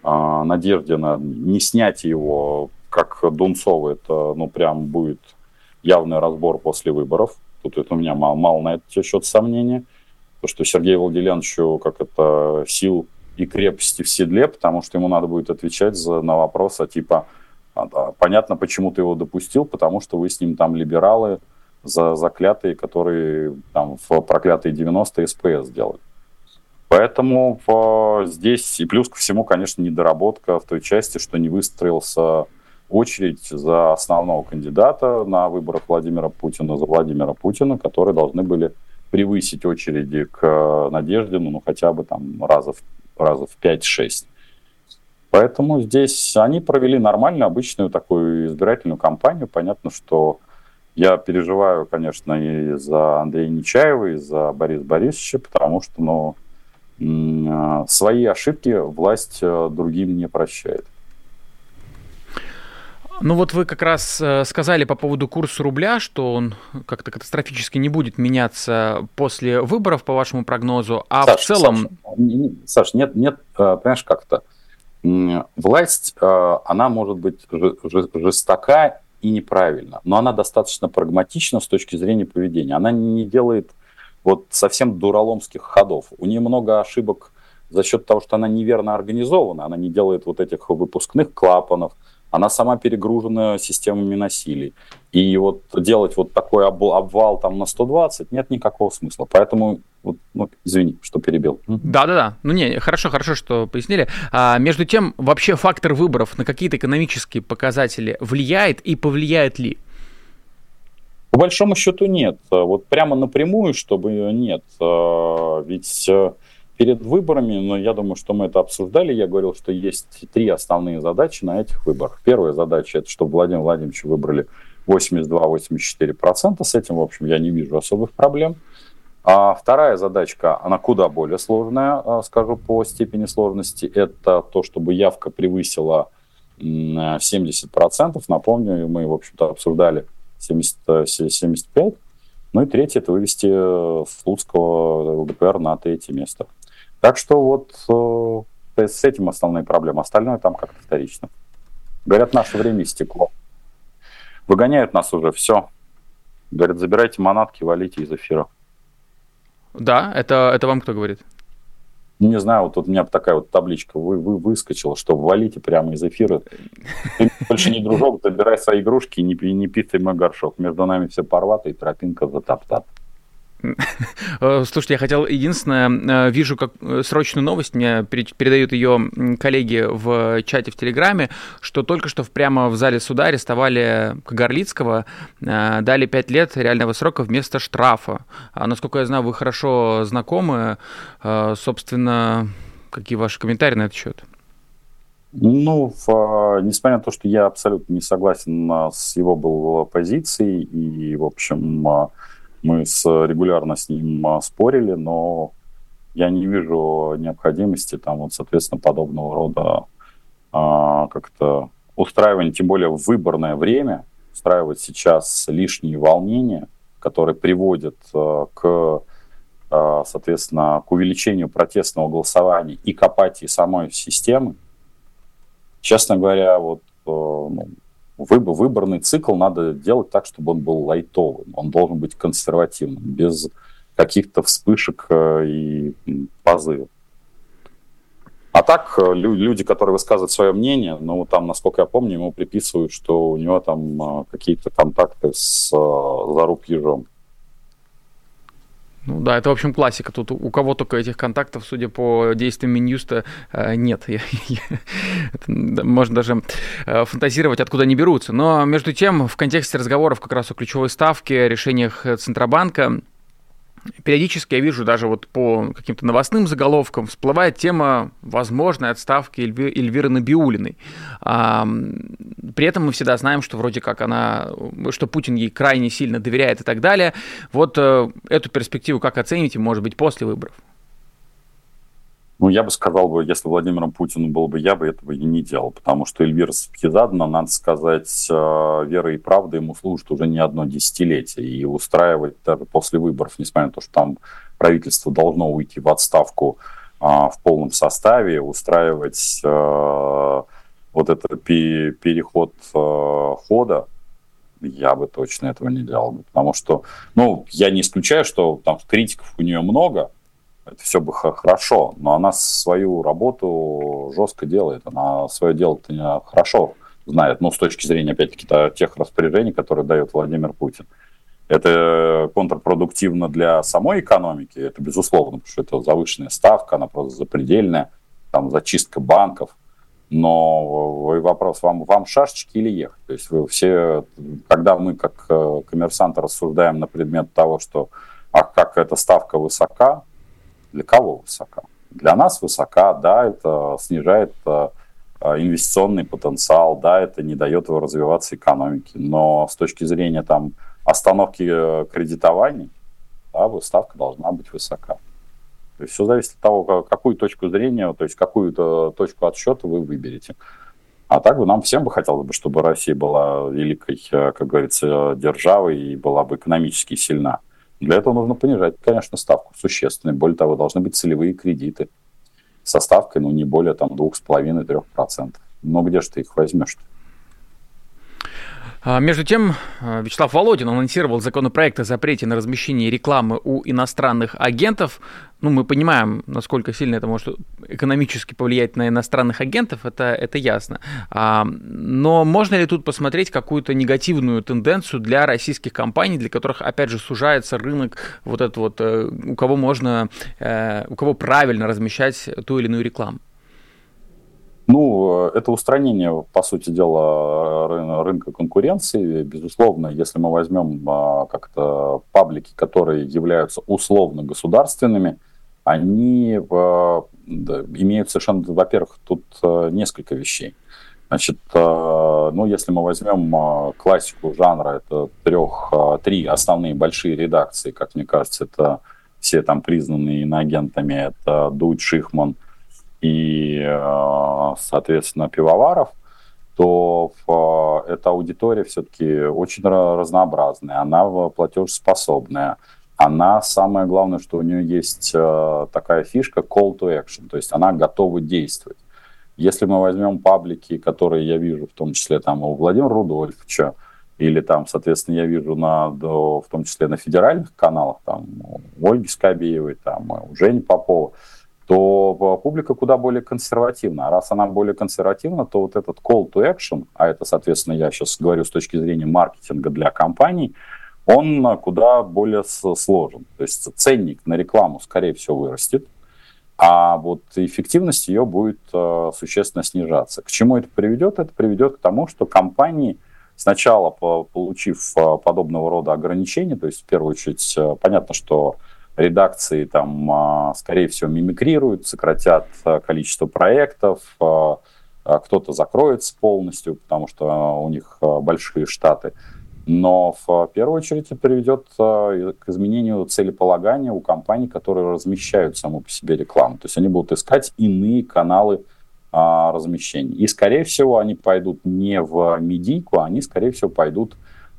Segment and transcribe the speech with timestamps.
[0.04, 5.22] Надеждина, не снять его как Дунцова, это ну прям будет
[5.82, 7.36] явный разбор после выборов.
[7.66, 9.84] Тут это у меня мало, мало на этот счет сомнения.
[10.42, 15.26] То, что Сергею Владимировичу как это сил и крепости в седле, потому что ему надо
[15.26, 17.26] будет отвечать за, на вопросы типа
[17.74, 21.40] «А, понятно, почему ты его допустил, потому что вы с ним там либералы
[21.82, 26.00] за заклятые, которые там в проклятые 90-е СПС делали.
[26.88, 32.46] Поэтому в, здесь и плюс ко всему, конечно, недоработка в той части, что не выстроился
[32.90, 38.72] очередь за основного кандидата на выборах Владимира Путина, за Владимира Путина, которые должны были
[39.12, 42.82] превысить очереди к э, Надеждину, ну, хотя бы там раза в,
[43.18, 44.26] раза в 5-6.
[45.30, 49.48] Поэтому здесь они провели нормальную, обычную такую избирательную кампанию.
[49.48, 50.40] Понятно, что
[50.96, 56.36] я переживаю, конечно, и за Андрея Нечаева, и за Бориса Борисовича, потому что ну,
[57.00, 60.86] э, свои ошибки власть э, другим не прощает.
[63.22, 67.78] Ну вот вы как раз э, сказали по поводу курса рубля, что он как-то катастрофически
[67.78, 71.90] не будет меняться после выборов, по вашему прогнозу, а Саш, в целом...
[72.04, 72.18] Саш,
[72.66, 74.44] Саш нет, нет, э, понимаешь, как-то
[75.56, 77.46] власть, э, она может быть
[77.84, 82.76] жестока и неправильна, но она достаточно прагматична с точки зрения поведения.
[82.76, 83.72] Она не делает
[84.24, 86.08] вот совсем дураломских ходов.
[86.18, 87.32] У нее много ошибок
[87.70, 91.94] за счет того, что она неверно организована, она не делает вот этих выпускных клапанов,
[92.36, 94.74] она сама перегружена системами насилий.
[95.12, 99.26] И вот делать вот такой обвал там на 120 нет никакого смысла.
[99.30, 101.62] Поэтому, вот, ну, извини, что перебил.
[101.68, 102.38] Да-да-да.
[102.44, 104.08] Ну не, хорошо, хорошо, что пояснили.
[104.32, 109.78] А, между тем, вообще фактор выборов на какие-то экономические показатели влияет и повлияет ли?
[111.32, 112.38] По большому счету нет.
[112.52, 114.64] Вот прямо напрямую, чтобы нет.
[114.82, 116.32] А, ведь э,
[116.78, 121.02] перед выборами, но я думаю, что мы это обсуждали, я говорил, что есть три основные
[121.02, 122.22] задачи на этих выборах.
[122.24, 124.48] Первая задача– это чтобы Владимир Владимирович выбрали
[124.88, 126.64] 82-84%.
[126.64, 128.56] С этим, в общем, я не вижу особых проблем.
[129.24, 134.94] А вторая задачка, она куда более сложная, а, скажу по степени сложности, это то, чтобы
[134.94, 136.10] явка превысила
[136.60, 138.22] 70%.
[138.28, 140.06] Напомню, мы, в общем-то, обсуждали
[140.40, 141.96] 70, 75%.
[142.54, 146.46] Ну и третье– это вывести э, Слуцкого ЛДПР на третье место.
[147.02, 148.46] Так что вот
[148.78, 150.02] э, с этим основные проблемы.
[150.02, 151.30] Остальное там как-то вторично.
[152.06, 153.32] Говорят, наше время истекло.
[154.48, 155.70] Выгоняют нас уже, все.
[156.52, 158.48] Говорят, забирайте манатки, валите из эфира.
[159.74, 161.20] Да, это, это вам кто говорит?
[162.20, 165.94] Не знаю, вот тут у меня такая вот табличка вы, вы выскочила, что валите прямо
[165.94, 166.42] из эфира.
[167.18, 170.58] Ты больше не дружок, забирай свои игрушки и не, не пи мой горшок.
[170.58, 172.86] Между нами все порвато и тропинка затоптата.
[174.42, 179.86] Э, слушайте, я хотел единственное, э, вижу как э, срочную новость, мне передают ее коллеги
[179.88, 181.30] в чате в Телеграме,
[181.62, 185.06] что только что прямо в зале суда арестовали Кагарлицкого,
[185.40, 188.26] дали 5 лет реального срока вместо штрафа.
[188.54, 190.78] А, насколько я знаю, вы хорошо знакомы,
[191.22, 192.50] собственно,
[192.90, 194.24] какие ваши комментарии на этот счет?
[195.34, 201.16] Ну, в, несмотря на то, что я абсолютно не согласен с его был позицией, и,
[201.16, 202.10] в общем,
[202.66, 205.52] мы с, регулярно с ним а, спорили, но
[206.16, 209.84] я не вижу необходимости там вот, соответственно, подобного рода
[210.52, 216.68] а, как-то устраивания, тем более в выборное время, устраивать сейчас лишние волнения,
[217.00, 219.04] которые приводят а, к,
[219.70, 224.56] а, соответственно, к увеличению протестного голосования и к апатии самой системы.
[225.82, 227.68] Честно говоря, вот а, ну,
[228.18, 233.50] выборный цикл надо делать так, чтобы он был лайтовым, он должен быть консервативным, без
[233.96, 235.94] каких-то вспышек э, и
[236.44, 236.90] позывов.
[238.62, 243.38] так, люди, которые высказывают свое мнение, ну, там, насколько я помню, ему приписывают, что у
[243.38, 247.06] него там какие-то контакты с Заруп Ежом.
[249.06, 250.12] Ну да, это, в общем, классика.
[250.12, 254.06] Тут у кого только этих контактов, судя по действиям Минюста, э, нет.
[255.48, 256.42] Можно даже
[256.86, 258.34] э, фантазировать, откуда они берутся.
[258.34, 263.02] Но, между тем, в контексте разговоров как раз о ключевой ставке, решениях Центробанка,
[264.04, 270.10] периодически я вижу даже вот по каким-то новостным заголовкам всплывает тема возможной отставки Эльви, Эльвиры
[270.10, 270.78] Набиулиной.
[271.22, 271.68] А,
[272.56, 274.50] при этом мы всегда знаем, что вроде как она,
[274.92, 277.14] что Путин ей крайне сильно доверяет и так далее.
[277.52, 280.56] Вот э, эту перспективу как оцените, может быть, после выборов?
[282.38, 285.42] Ну, я бы сказал бы, если Владимиром Путиным был бы я бы этого и не
[285.42, 288.34] делал, потому что Эльвира Сапхизадна, надо сказать, э,
[288.88, 291.48] вера и правда ему служит уже не одно десятилетие.
[291.48, 294.18] И устраивать даже после выборов, несмотря на то, что там
[294.58, 296.58] правительство должно уйти в отставку
[297.00, 300.44] а, в полном составе, устраивать а,
[300.94, 303.88] вот этот переход а, хода,
[304.62, 306.24] я бы точно этого не делал.
[306.28, 310.12] Потому что, ну, я не исключаю, что там критиков у нее много,
[310.66, 315.80] это все бы хорошо, но она свою работу жестко делает, она свое дело
[316.26, 316.74] хорошо
[317.06, 320.88] знает, ну, с точки зрения, опять-таки, тех распоряжений, которые дает Владимир Путин.
[321.48, 327.92] Это контрпродуктивно для самой экономики, это безусловно, потому что это завышенная ставка, она просто запредельная,
[328.32, 329.56] там зачистка банков.
[330.10, 333.00] Но вопрос, вам, вам шашечки или ехать?
[333.08, 334.06] То есть вы все,
[334.48, 337.90] когда мы как э, коммерсанты рассуждаем на предмет того, что
[338.32, 340.04] а как эта ставка высока,
[340.76, 341.64] для кого высока?
[341.90, 344.70] Для нас высока, да, это снижает э,
[345.22, 350.52] э, инвестиционный потенциал, да, это не дает его развиваться экономике, но с точки зрения там
[350.84, 352.68] остановки э, кредитования,
[353.32, 354.96] да, ставка должна быть высока.
[355.78, 359.82] То есть все зависит от того, какую точку зрения, то есть какую-то точку отсчета вы
[359.82, 360.36] выберете.
[361.08, 365.80] А так бы нам всем бы хотелось бы, чтобы Россия была великой, как говорится, державой
[365.80, 367.40] и была бы экономически сильна.
[367.86, 370.12] Для этого нужно понижать, конечно, ставку существенно.
[370.12, 371.88] Более того, должны быть целевые кредиты
[372.64, 375.36] со ставкой, ну, не более там 2,5-3%.
[375.62, 376.78] Но где же ты их возьмешь?
[376.78, 376.95] -то?
[378.88, 384.36] А, между тем, а, Вячеслав Володин анонсировал законопроект о запрете на размещение рекламы у иностранных
[384.38, 385.00] агентов.
[385.42, 387.36] Ну, мы понимаем, насколько сильно это может
[387.68, 390.80] экономически повлиять на иностранных агентов, это, это ясно.
[391.10, 396.92] А, но можно ли тут посмотреть какую-то негативную тенденцию для российских компаний, для которых, опять
[396.92, 402.30] же, сужается рынок, вот этот вот, э, у кого можно, э, у кого правильно размещать
[402.46, 403.18] ту или иную рекламу?
[404.68, 409.22] Ну, это устранение, по сути дела, рынка конкуренции.
[409.22, 415.20] Безусловно, если мы возьмем а, как-то паблики, которые являются условно государственными,
[415.64, 420.56] они а, имеют совершенно, во-первых, тут а, несколько вещей.
[421.08, 425.72] Значит, ну, если мы возьмем классику жанра, это трех,
[426.04, 428.80] три основные большие редакции, как мне кажется, это
[429.20, 432.36] все там признанные иноагентами, это Дудь, Шихман–
[433.06, 435.90] и, э, соответственно, пивоваров,
[436.56, 442.58] то э, эта аудитория все-таки очень разнообразная, она платежеспособная.
[442.98, 447.52] Она, самое главное, что у нее есть э, такая фишка call to action, то есть
[447.52, 448.78] она готова действовать.
[449.38, 453.74] Если мы возьмем паблики, которые я вижу, в том числе там у Владимира Рудольфовича,
[454.18, 458.26] или там, соответственно, я вижу на, в том числе на федеральных каналах, там
[458.80, 461.12] у Ольги Скобеевой, там у Жени Попова,
[461.68, 464.08] то публика куда более консервативна.
[464.08, 467.92] А раз она более консервативна, то вот этот call to action, а это, соответственно, я
[467.92, 470.54] сейчас говорю с точки зрения маркетинга для компаний,
[471.06, 473.26] он куда более сложен.
[473.38, 475.86] То есть ценник на рекламу, скорее всего, вырастет,
[476.58, 480.22] а вот эффективность ее будет э, существенно снижаться.
[480.22, 481.20] К чему это приведет?
[481.20, 482.98] Это приведет к тому, что компании,
[483.36, 488.56] сначала получив э, подобного рода ограничения, то есть в первую очередь э, понятно, что
[488.98, 494.58] редакции там, а, скорее всего, мимикрируют, сократят а, количество проектов, а,
[495.04, 499.14] кто-то закроется полностью, потому что у них большие штаты.
[499.68, 505.90] Но в первую очередь это приведет к изменению целеполагания у компаний, которые размещают саму по
[505.92, 506.58] себе рекламу.
[506.58, 508.64] То есть они будут искать иные каналы
[509.12, 510.16] размещения.
[510.16, 514.18] И, скорее всего, они пойдут не в медийку, они, скорее всего, пойдут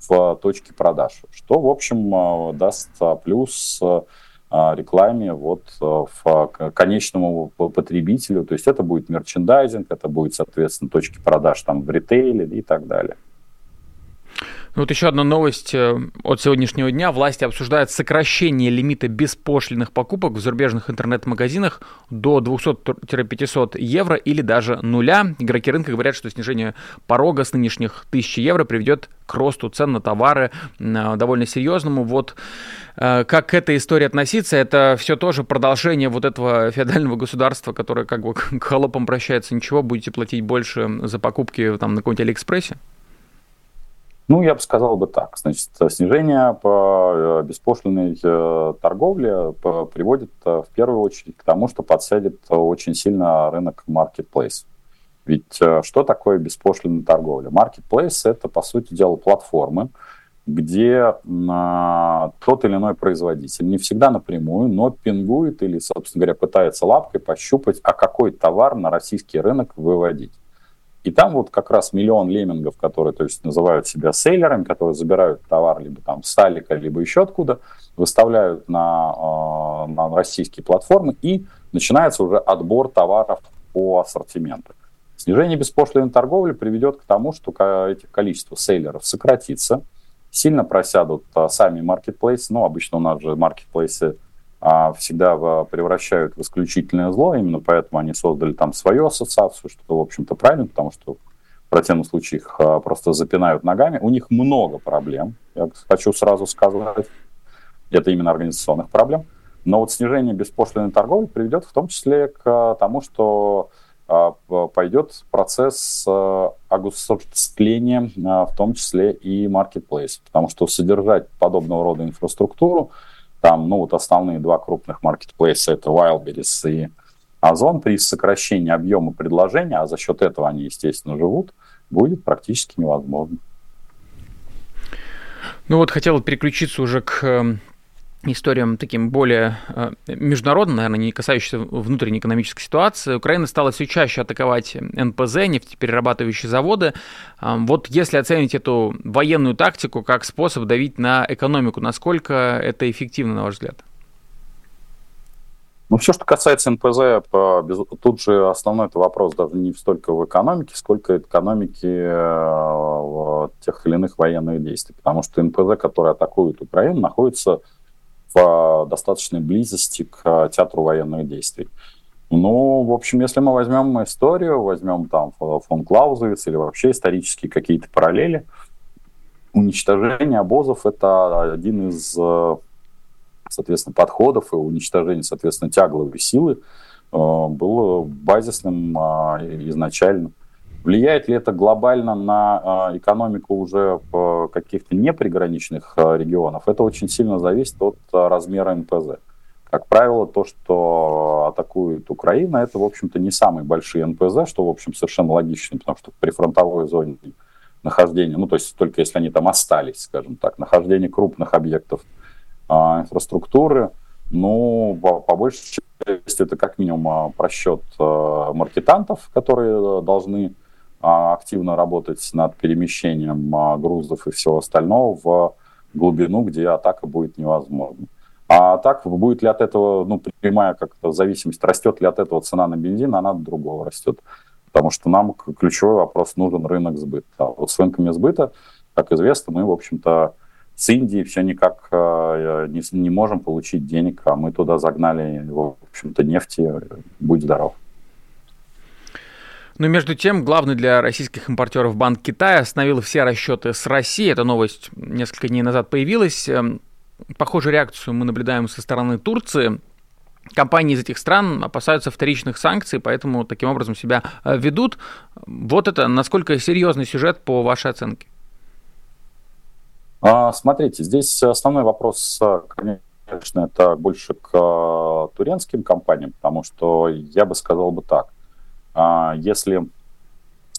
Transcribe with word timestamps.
в 0.08 0.38
точки 0.40 0.72
продаж, 0.72 1.22
что, 1.32 1.58
в 1.58 1.66
общем, 1.66 2.56
даст 2.56 2.90
плюс 3.24 3.80
рекламе 4.50 5.32
вот 5.32 5.62
э, 5.80 5.84
в 5.84 6.50
конечному 6.74 7.50
потребителю. 7.56 8.44
То 8.44 8.54
есть 8.54 8.66
это 8.66 8.82
будет 8.82 9.08
мерчендайзинг, 9.08 9.86
это 9.90 10.08
будет, 10.08 10.34
соответственно, 10.34 10.90
точки 10.90 11.18
продаж 11.18 11.62
там 11.62 11.82
в 11.82 11.90
ритейле 11.90 12.46
и 12.46 12.62
так 12.62 12.86
далее. 12.86 13.16
Ну 14.76 14.82
вот 14.82 14.90
еще 14.90 15.08
одна 15.08 15.24
новость 15.24 15.74
э, 15.74 15.98
от 16.22 16.42
сегодняшнего 16.42 16.92
дня. 16.92 17.10
Власти 17.10 17.44
обсуждают 17.44 17.90
сокращение 17.90 18.68
лимита 18.68 19.08
беспошлиных 19.08 19.90
покупок 19.90 20.34
в 20.34 20.40
зарубежных 20.40 20.90
интернет-магазинах 20.90 21.80
до 22.10 22.40
200-500 22.40 23.80
евро 23.80 24.16
или 24.16 24.42
даже 24.42 24.78
нуля. 24.82 25.34
Игроки 25.38 25.70
рынка 25.70 25.92
говорят, 25.92 26.14
что 26.14 26.28
снижение 26.28 26.74
порога 27.06 27.44
с 27.44 27.54
нынешних 27.54 28.04
1000 28.10 28.42
евро 28.42 28.64
приведет 28.64 29.08
к 29.24 29.32
росту 29.32 29.70
цен 29.70 29.92
на 29.92 30.02
товары 30.02 30.50
э, 30.78 31.16
довольно 31.16 31.46
серьезному. 31.46 32.04
Вот 32.04 32.34
э, 32.96 33.24
как 33.24 33.46
к 33.46 33.54
этой 33.54 33.78
истории 33.78 34.04
относиться? 34.04 34.58
Это 34.58 34.96
все 34.98 35.16
тоже 35.16 35.42
продолжение 35.42 36.10
вот 36.10 36.26
этого 36.26 36.70
феодального 36.70 37.16
государства, 37.16 37.72
которое 37.72 38.04
как 38.04 38.20
бы 38.20 38.34
к 38.34 38.62
холопам 38.62 39.06
прощается. 39.06 39.54
Ничего, 39.54 39.82
будете 39.82 40.10
платить 40.10 40.42
больше 40.42 41.00
за 41.04 41.18
покупки 41.18 41.78
там 41.78 41.94
на 41.94 42.02
каком-нибудь 42.02 42.20
Алиэкспрессе? 42.20 42.76
Ну, 44.28 44.42
я 44.42 44.54
бы 44.54 44.60
сказал 44.60 44.96
бы 44.96 45.06
так. 45.06 45.38
Значит, 45.38 45.70
снижение 45.88 46.58
по 46.60 47.12
э, 47.14 47.42
беспошлиной 47.44 48.18
э, 48.20 48.74
торговле 48.82 49.52
приводит 49.52 50.32
э, 50.44 50.62
в 50.68 50.74
первую 50.74 51.00
очередь 51.00 51.36
к 51.36 51.44
тому, 51.44 51.68
что 51.68 51.84
подсядет 51.84 52.40
очень 52.48 52.94
сильно 52.94 53.50
рынок 53.52 53.84
marketplace. 53.88 54.66
Ведь 55.26 55.60
что 55.82 56.02
такое 56.04 56.38
беспошлинная 56.38 57.04
торговля? 57.04 57.50
Marketplace– 57.50 58.20
это, 58.24 58.48
по 58.48 58.62
сути 58.62 58.94
дела, 58.94 59.16
платформы, 59.16 59.88
где 60.46 61.14
тот 61.24 62.64
или 62.64 62.76
иной 62.76 62.94
производитель, 62.94 63.66
не 63.66 63.78
всегда 63.78 64.12
напрямую, 64.12 64.68
но 64.68 64.90
пингует 64.90 65.64
или, 65.64 65.80
собственно 65.80 66.26
говоря, 66.26 66.38
пытается 66.38 66.86
лапкой 66.86 67.20
пощупать, 67.20 67.80
а 67.82 67.92
какой 67.92 68.30
товар 68.30 68.76
на 68.76 68.88
российский 68.88 69.40
рынок 69.40 69.72
выводить. 69.74 70.32
И 71.06 71.12
там 71.12 71.34
вот 71.34 71.50
как 71.50 71.70
раз 71.70 71.92
миллион 71.92 72.28
леммингов, 72.28 72.76
которые 72.76 73.14
то 73.14 73.22
есть, 73.22 73.44
называют 73.44 73.86
себя 73.86 74.12
сейлерами, 74.12 74.64
которые 74.64 74.96
забирают 74.96 75.40
товар 75.42 75.80
либо 75.80 76.00
там 76.00 76.24
с 76.24 76.36
Алика, 76.36 76.74
либо 76.74 77.00
еще 77.00 77.22
откуда, 77.22 77.60
выставляют 77.96 78.68
на, 78.68 79.14
э, 79.86 79.92
на 79.92 80.08
российские 80.08 80.64
платформы, 80.64 81.14
и 81.22 81.46
начинается 81.70 82.24
уже 82.24 82.38
отбор 82.38 82.88
товаров 82.88 83.38
по 83.72 84.00
ассортименту. 84.00 84.72
Снижение 85.16 85.56
беспошлиной 85.56 86.10
торговли 86.10 86.50
приведет 86.50 86.96
к 86.96 87.04
тому, 87.04 87.32
что 87.32 87.52
этих 87.86 88.10
количество 88.10 88.56
сейлеров 88.56 89.06
сократится, 89.06 89.82
сильно 90.32 90.64
просядут 90.64 91.22
а, 91.34 91.48
сами 91.48 91.82
маркетплейсы, 91.82 92.52
ну, 92.52 92.64
обычно 92.64 92.98
у 92.98 93.00
нас 93.00 93.22
же 93.22 93.36
маркетплейсы 93.36 94.04
а, 94.06 94.25
всегда 94.96 95.36
превращают 95.64 96.36
в 96.36 96.40
исключительное 96.40 97.12
зло, 97.12 97.34
именно 97.36 97.60
поэтому 97.60 98.00
они 98.00 98.14
создали 98.14 98.52
там 98.52 98.72
свою 98.72 99.06
ассоциацию, 99.06 99.70
что, 99.70 99.98
в 99.98 100.00
общем-то, 100.00 100.34
правильно, 100.34 100.66
потому 100.66 100.90
что 100.90 101.16
в 101.66 101.68
противном 101.68 102.04
случае 102.04 102.40
их 102.40 102.56
а, 102.58 102.80
просто 102.80 103.12
запинают 103.12 103.64
ногами. 103.64 103.98
У 104.00 104.08
них 104.10 104.30
много 104.30 104.78
проблем, 104.78 105.34
я 105.54 105.68
хочу 105.88 106.12
сразу 106.12 106.46
сказать, 106.46 107.06
это 107.90 108.10
именно 108.10 108.30
организационных 108.30 108.88
проблем. 108.88 109.26
Но 109.64 109.80
вот 109.80 109.92
снижение 109.92 110.34
беспошлиной 110.34 110.90
торговли 110.92 111.26
приведет 111.26 111.64
в 111.64 111.72
том 111.72 111.88
числе 111.88 112.28
к 112.28 112.42
а, 112.44 112.74
тому, 112.74 113.00
что 113.02 113.70
пойдет 114.72 115.24
процесс 115.32 116.06
огосударствления, 116.68 118.12
в 118.14 118.54
том 118.56 118.74
числе 118.74 119.10
и 119.12 119.48
маркетплейс. 119.48 120.18
Потому 120.18 120.48
что 120.48 120.68
содержать 120.68 121.28
подобного 121.40 121.82
рода 121.82 122.04
инфраструктуру 122.04 122.92
там, 123.46 123.68
ну, 123.68 123.76
вот 123.76 123.94
основные 123.94 124.40
два 124.40 124.58
крупных 124.58 125.04
маркетплейса 125.04 125.74
это 125.74 125.90
Wildberries 125.90 126.68
и 126.68 126.88
Озон 127.40 127.80
при 127.80 127.96
сокращении 127.96 128.72
объема 128.72 129.12
предложения, 129.12 129.78
а 129.78 129.86
за 129.86 129.96
счет 129.96 130.20
этого 130.20 130.48
они, 130.48 130.64
естественно, 130.64 131.16
живут, 131.16 131.54
будет 131.88 132.24
практически 132.24 132.74
невозможно. 132.80 133.36
Ну 135.68 135.76
вот 135.76 135.92
хотел 135.92 136.20
переключиться 136.20 136.82
уже 136.82 137.00
к 137.02 137.22
эм, 137.22 137.60
историям 138.32 138.76
таким 138.76 139.10
более 139.10 139.58
э, 139.68 139.92
международным, 140.08 140.76
наверное, 140.76 140.98
не 140.98 141.12
касающимся 141.12 141.58
внутренней 141.58 142.18
экономической 142.18 142.62
ситуации. 142.62 143.14
Украина 143.14 143.46
стала 143.46 143.70
все 143.70 143.86
чаще 143.86 144.22
атаковать 144.22 144.76
НПЗ, 144.76 145.46
нефтеперерабатывающие 145.48 146.48
заводы. 146.48 146.92
Вот 147.40 147.88
если 147.88 148.16
оценить 148.16 148.54
эту 148.54 148.94
военную 149.04 149.54
тактику 149.54 150.02
как 150.02 150.24
способ 150.24 150.64
давить 150.64 150.98
на 150.98 151.26
экономику, 151.28 151.80
насколько 151.80 152.34
это 152.34 152.90
эффективно, 152.90 153.34
на 153.34 153.42
ваш 153.44 153.54
взгляд? 153.54 153.84
Ну, 155.88 155.98
все, 155.98 156.12
что 156.12 156.24
касается 156.24 156.70
НПЗ, 156.72 157.24
тут 158.00 158.20
же 158.20 158.50
основной 158.50 158.88
это 158.88 158.98
вопрос 158.98 159.36
даже 159.36 159.54
не 159.54 159.72
столько 159.72 160.12
в 160.12 160.24
экономике, 160.24 160.74
сколько 160.74 161.18
экономики 161.18 161.86
э, 161.86 163.48
тех 163.60 163.86
или 163.86 163.94
иных 163.94 164.18
военных 164.18 164.64
действий. 164.64 164.96
Потому 164.96 165.22
что 165.22 165.40
НПЗ, 165.40 165.78
которые 165.80 166.12
атакуют 166.12 166.60
Украину, 166.60 167.00
находятся 167.00 167.60
достаточной 168.88 169.40
близости 169.40 170.04
к 170.04 170.20
э, 170.24 170.50
театру 170.52 170.82
военных 170.82 171.28
действий. 171.28 171.68
Ну, 172.30 172.82
в 172.82 172.92
общем, 172.92 173.20
если 173.20 173.40
мы 173.40 173.52
возьмем 173.52 174.02
историю, 174.02 174.62
возьмем 174.62 175.08
там 175.08 175.32
фон 175.38 175.84
Клаузовиц 175.84 176.46
или 176.48 176.56
вообще 176.56 176.90
исторические 176.90 177.50
какие-то 177.50 177.88
параллели, 177.88 178.44
уничтожение 179.52 180.40
обозов– 180.40 180.80
это 180.86 181.52
один 181.52 181.88
из, 181.88 182.16
э, 182.18 182.56
соответственно, 183.48 183.94
подходов 183.94 184.52
и 184.52 184.56
уничтожение, 184.56 185.22
соответственно, 185.22 185.70
тягловой 185.70 186.18
силы 186.18 186.58
э, 187.12 187.16
было 187.16 188.02
базисным 188.02 188.96
изначально. 189.68 190.32
Влияет 190.86 191.26
ли 191.26 191.34
это 191.34 191.50
глобально 191.50 192.14
на 192.14 192.60
а, 192.62 192.96
экономику 192.96 193.56
уже 193.56 193.98
каких-то 194.52 194.94
неприграничных 194.94 195.94
а, 195.96 196.16
регионов? 196.16 196.62
Это 196.68 196.84
очень 196.84 197.08
сильно 197.08 197.40
зависит 197.40 197.74
от 197.82 197.96
а, 198.12 198.28
размера 198.28 198.72
НПЗ. 198.72 199.18
Как 199.64 199.88
правило, 199.88 200.28
то, 200.28 200.44
что 200.44 201.46
атакует 201.48 202.08
Украина, 202.08 202.58
это, 202.58 202.78
в 202.78 202.84
общем-то, 202.84 203.18
не 203.18 203.32
самые 203.32 203.64
большие 203.64 204.06
НПЗ, 204.06 204.48
что, 204.48 204.64
в 204.64 204.68
общем, 204.68 204.94
совершенно 204.94 205.32
логично, 205.32 205.76
потому 205.76 205.98
что 205.98 206.12
при 206.20 206.30
фронтовой 206.30 206.86
зоне 206.86 207.16
нахождения, 207.82 208.36
ну, 208.36 208.46
то 208.46 208.54
есть 208.54 208.76
только 208.76 209.00
если 209.00 209.18
они 209.18 209.30
там 209.30 209.48
остались, 209.48 210.02
скажем 210.02 210.36
так, 210.36 210.56
нахождение 210.56 211.08
крупных 211.08 211.52
объектов 211.54 212.02
а, 212.68 213.00
инфраструктуры, 213.00 213.90
ну, 214.30 214.96
по, 215.02 215.18
по 215.18 215.34
большей 215.34 215.64
части 215.64 216.42
это 216.42 216.56
как 216.56 216.78
минимум 216.78 217.32
просчет 217.32 217.82
а, 217.98 218.52
маркетантов, 218.52 219.28
которые 219.34 220.00
должны 220.02 220.54
активно 221.06 221.76
работать 221.76 222.30
над 222.32 222.56
перемещением 222.56 223.54
а, 223.54 223.76
грузов 223.76 224.26
и 224.26 224.30
всего 224.32 224.58
остального 224.58 225.16
в 225.22 225.54
глубину, 225.94 226.42
где 226.42 226.68
атака 226.68 227.06
будет 227.06 227.38
невозможна. 227.38 228.06
А 228.48 228.78
так, 228.78 229.02
будет 229.04 229.42
ли 229.42 229.48
от 229.48 229.60
этого, 229.60 230.04
ну, 230.04 230.20
прямая 230.40 230.74
как-то 230.74 231.12
зависимость, 231.12 231.62
растет 231.64 232.00
ли 232.00 232.06
от 232.06 232.18
этого 232.18 232.40
цена 232.40 232.66
на 232.66 232.76
бензин, 232.76 233.14
она 233.14 233.30
от 233.30 233.42
другого 233.42 233.84
растет. 233.84 234.20
Потому 234.66 234.90
что 234.90 235.08
нам 235.08 235.32
ключевой 235.32 235.94
вопрос 235.94 236.36
нужен 236.36 236.66
рынок 236.66 236.98
сбыта. 236.98 237.26
А 237.38 237.44
вот 237.46 237.70
с 237.70 237.78
рынками 237.78 238.10
сбыта, 238.10 238.52
как 238.94 239.12
известно, 239.12 239.52
мы, 239.52 239.64
в 239.64 239.70
общем-то, 239.70 240.34
с 240.74 240.88
Индии 240.90 241.22
все 241.22 241.42
никак 241.42 241.88
э, 241.90 242.66
не, 242.68 242.82
не 242.92 243.10
можем 243.10 243.40
получить 243.40 243.86
денег, 243.86 244.22
а 244.24 244.36
мы 244.36 244.52
туда 244.52 244.78
загнали, 244.78 245.44
в 245.48 245.76
общем-то, 245.90 246.22
нефти, 246.22 246.72
будь 247.18 247.42
здоров. 247.42 247.74
Но 249.78 249.88
между 249.88 250.14
тем, 250.14 250.44
главный 250.44 250.74
для 250.74 251.02
российских 251.02 251.50
импортеров 251.50 251.96
Банк 251.96 252.22
Китая 252.22 252.60
остановил 252.60 253.00
все 253.02 253.24
расчеты 253.24 253.74
с 253.74 253.86
Россией. 253.86 254.30
Эта 254.30 254.42
новость 254.42 254.90
несколько 254.96 255.48
дней 255.48 255.62
назад 255.62 255.90
появилась. 255.90 256.48
Эм, 256.48 256.80
похожую 257.36 257.74
реакцию 257.74 258.14
мы 258.14 258.24
наблюдаем 258.24 258.68
со 258.68 258.80
стороны 258.80 259.18
Турции. 259.18 259.80
Компании 260.54 260.94
из 260.94 261.00
этих 261.00 261.18
стран 261.18 261.62
опасаются 261.62 262.10
вторичных 262.10 262.56
санкций, 262.56 263.00
поэтому 263.00 263.44
таким 263.44 263.68
образом 263.68 263.94
себя 263.94 264.22
э, 264.44 264.56
ведут. 264.56 264.96
Вот 265.46 265.88
это 265.88 266.08
насколько 266.08 266.58
серьезный 266.58 267.04
сюжет 267.04 267.40
по 267.40 267.62
вашей 267.62 267.90
оценке? 267.90 268.28
А, 270.22 270.52
смотрите, 270.52 271.04
здесь 271.04 271.42
основной 271.42 271.82
вопрос, 271.82 272.40
конечно, 272.68 273.68
это 273.70 273.96
больше 273.96 274.32
к 274.32 274.50
э, 274.54 275.36
турецким 275.36 275.82
компаниям, 275.82 276.32
потому 276.32 276.62
что 276.62 277.08
я 277.08 277.44
бы 277.44 277.54
сказал 277.54 277.90
бы 277.90 278.00
так. 278.00 278.28
А, 278.96 279.34
если 279.36 279.86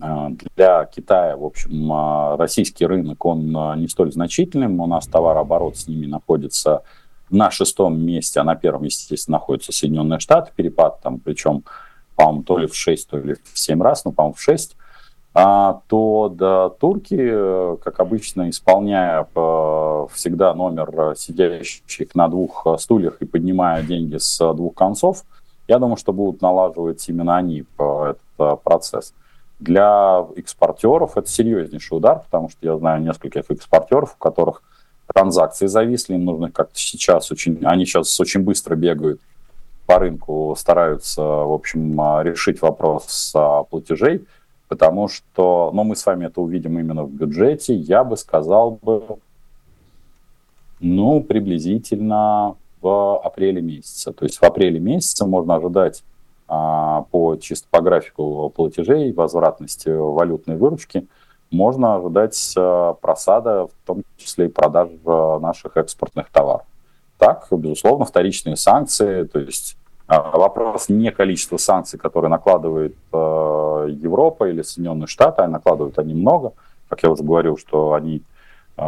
а, 0.01 0.29
для 0.55 0.85
Китая, 0.85 1.37
в 1.37 1.45
общем, 1.45 1.93
а, 1.93 2.35
российский 2.35 2.85
рынок, 2.87 3.23
он 3.23 3.51
не 3.79 3.87
столь 3.87 4.11
значительным, 4.11 4.79
у 4.79 4.87
нас 4.87 5.05
товарооборот 5.05 5.77
с 5.77 5.87
ними 5.87 6.07
находится 6.07 6.81
на 7.29 7.51
шестом 7.51 7.99
месте, 8.03 8.39
а 8.39 8.43
на 8.43 8.55
первом, 8.55 8.83
естественно, 8.83 9.37
находятся 9.37 9.71
Соединенные 9.71 10.19
Штаты, 10.19 10.51
перепад 10.55 10.99
там, 11.01 11.19
причем, 11.19 11.63
по-моему, 12.15 12.43
то 12.43 12.57
ли 12.57 12.65
в 12.65 12.75
6, 12.75 13.07
то 13.07 13.17
ли 13.17 13.35
в 13.35 13.59
7 13.59 13.83
раз, 13.83 14.03
ну, 14.03 14.13
по-моему, 14.13 14.33
в 14.33 14.41
6, 14.41 14.75
а, 15.35 15.81
то 15.87 16.33
да, 16.33 16.69
турки, 16.69 17.77
как 17.83 17.99
обычно, 17.99 18.49
исполняя 18.49 19.27
всегда 20.11 20.55
номер 20.55 21.15
сидящих 21.15 22.15
на 22.15 22.27
двух 22.27 22.65
стульях 22.79 23.21
и 23.21 23.25
поднимая 23.25 23.83
деньги 23.83 24.17
с 24.17 24.39
двух 24.55 24.73
концов– 24.73 25.23
я 25.67 25.79
думаю, 25.79 25.97
что 25.97 26.13
будут 26.13 26.41
налаживать 26.41 27.07
именно 27.09 27.37
они 27.37 27.65
этот 27.77 28.61
процесс. 28.63 29.13
Для 29.59 30.25
экспортеров 30.35 31.17
это 31.17 31.27
серьезнейший 31.27 31.97
удар, 31.97 32.19
потому 32.19 32.49
что 32.49 32.59
я 32.61 32.77
знаю 32.77 33.01
нескольких 33.01 33.49
экспортеров, 33.49 34.15
у 34.15 34.17
которых 34.17 34.61
транзакции 35.13 35.67
зависли, 35.67 36.13
им 36.15 36.25
нужно 36.25 36.51
как-то 36.51 36.77
сейчас 36.77 37.31
очень, 37.31 37.65
они 37.65 37.85
сейчас 37.85 38.19
очень 38.19 38.41
быстро 38.41 38.75
бегают 38.75 39.19
по 39.85 39.99
рынку, 39.99 40.53
стараются, 40.57 41.21
в 41.21 41.53
общем, 41.53 41.99
решить 42.21 42.61
вопрос 42.61 43.33
платежей, 43.69 44.27
потому 44.67 45.07
что, 45.07 45.71
ну, 45.73 45.83
мы 45.85 45.95
с 45.95 46.05
вами 46.05 46.25
это 46.25 46.41
увидим 46.41 46.77
именно 46.77 47.03
в 47.03 47.11
бюджете, 47.11 47.73
я 47.73 48.03
бы 48.03 48.17
сказал 48.17 48.71
бы, 48.71 49.17
ну, 50.81 51.23
приблизительно 51.23 52.57
в 52.81 53.19
апреле 53.19 53.61
месяце. 53.61 54.11
То 54.13 54.25
есть 54.25 54.37
в 54.37 54.43
апреле 54.43 54.79
месяце 54.79 55.25
можно 55.25 55.55
ожидать 55.55 56.03
а, 56.47 57.03
по 57.11 57.35
чисто 57.37 57.67
по 57.69 57.81
графику 57.81 58.51
платежей, 58.55 59.11
возвратности 59.11 59.89
валютной 59.89 60.55
выручки, 60.57 61.07
можно 61.51 61.95
ожидать 61.95 62.53
а, 62.57 62.93
просада, 62.93 63.67
в 63.67 63.87
том 63.87 64.03
числе 64.17 64.45
и 64.45 64.49
продаж 64.49 64.89
наших 65.05 65.77
экспортных 65.77 66.29
товаров. 66.29 66.65
Так, 67.17 67.47
безусловно, 67.51 68.05
вторичные 68.05 68.55
санкции, 68.55 69.23
то 69.23 69.39
есть 69.39 69.77
а, 70.07 70.37
вопрос 70.37 70.87
не 70.89 71.11
количества 71.11 71.57
санкций, 71.57 71.99
которые 71.99 72.29
накладывает 72.29 72.95
Европа 73.11 74.49
или 74.49 74.61
Соединенные 74.61 75.07
Штаты, 75.07 75.41
а 75.41 75.47
накладывают 75.47 75.99
они 75.99 76.13
много. 76.13 76.53
Как 76.89 77.03
я 77.03 77.09
уже 77.09 77.23
говорил, 77.23 77.57
что 77.57 77.93
они 77.93 78.21
а, 78.21 78.36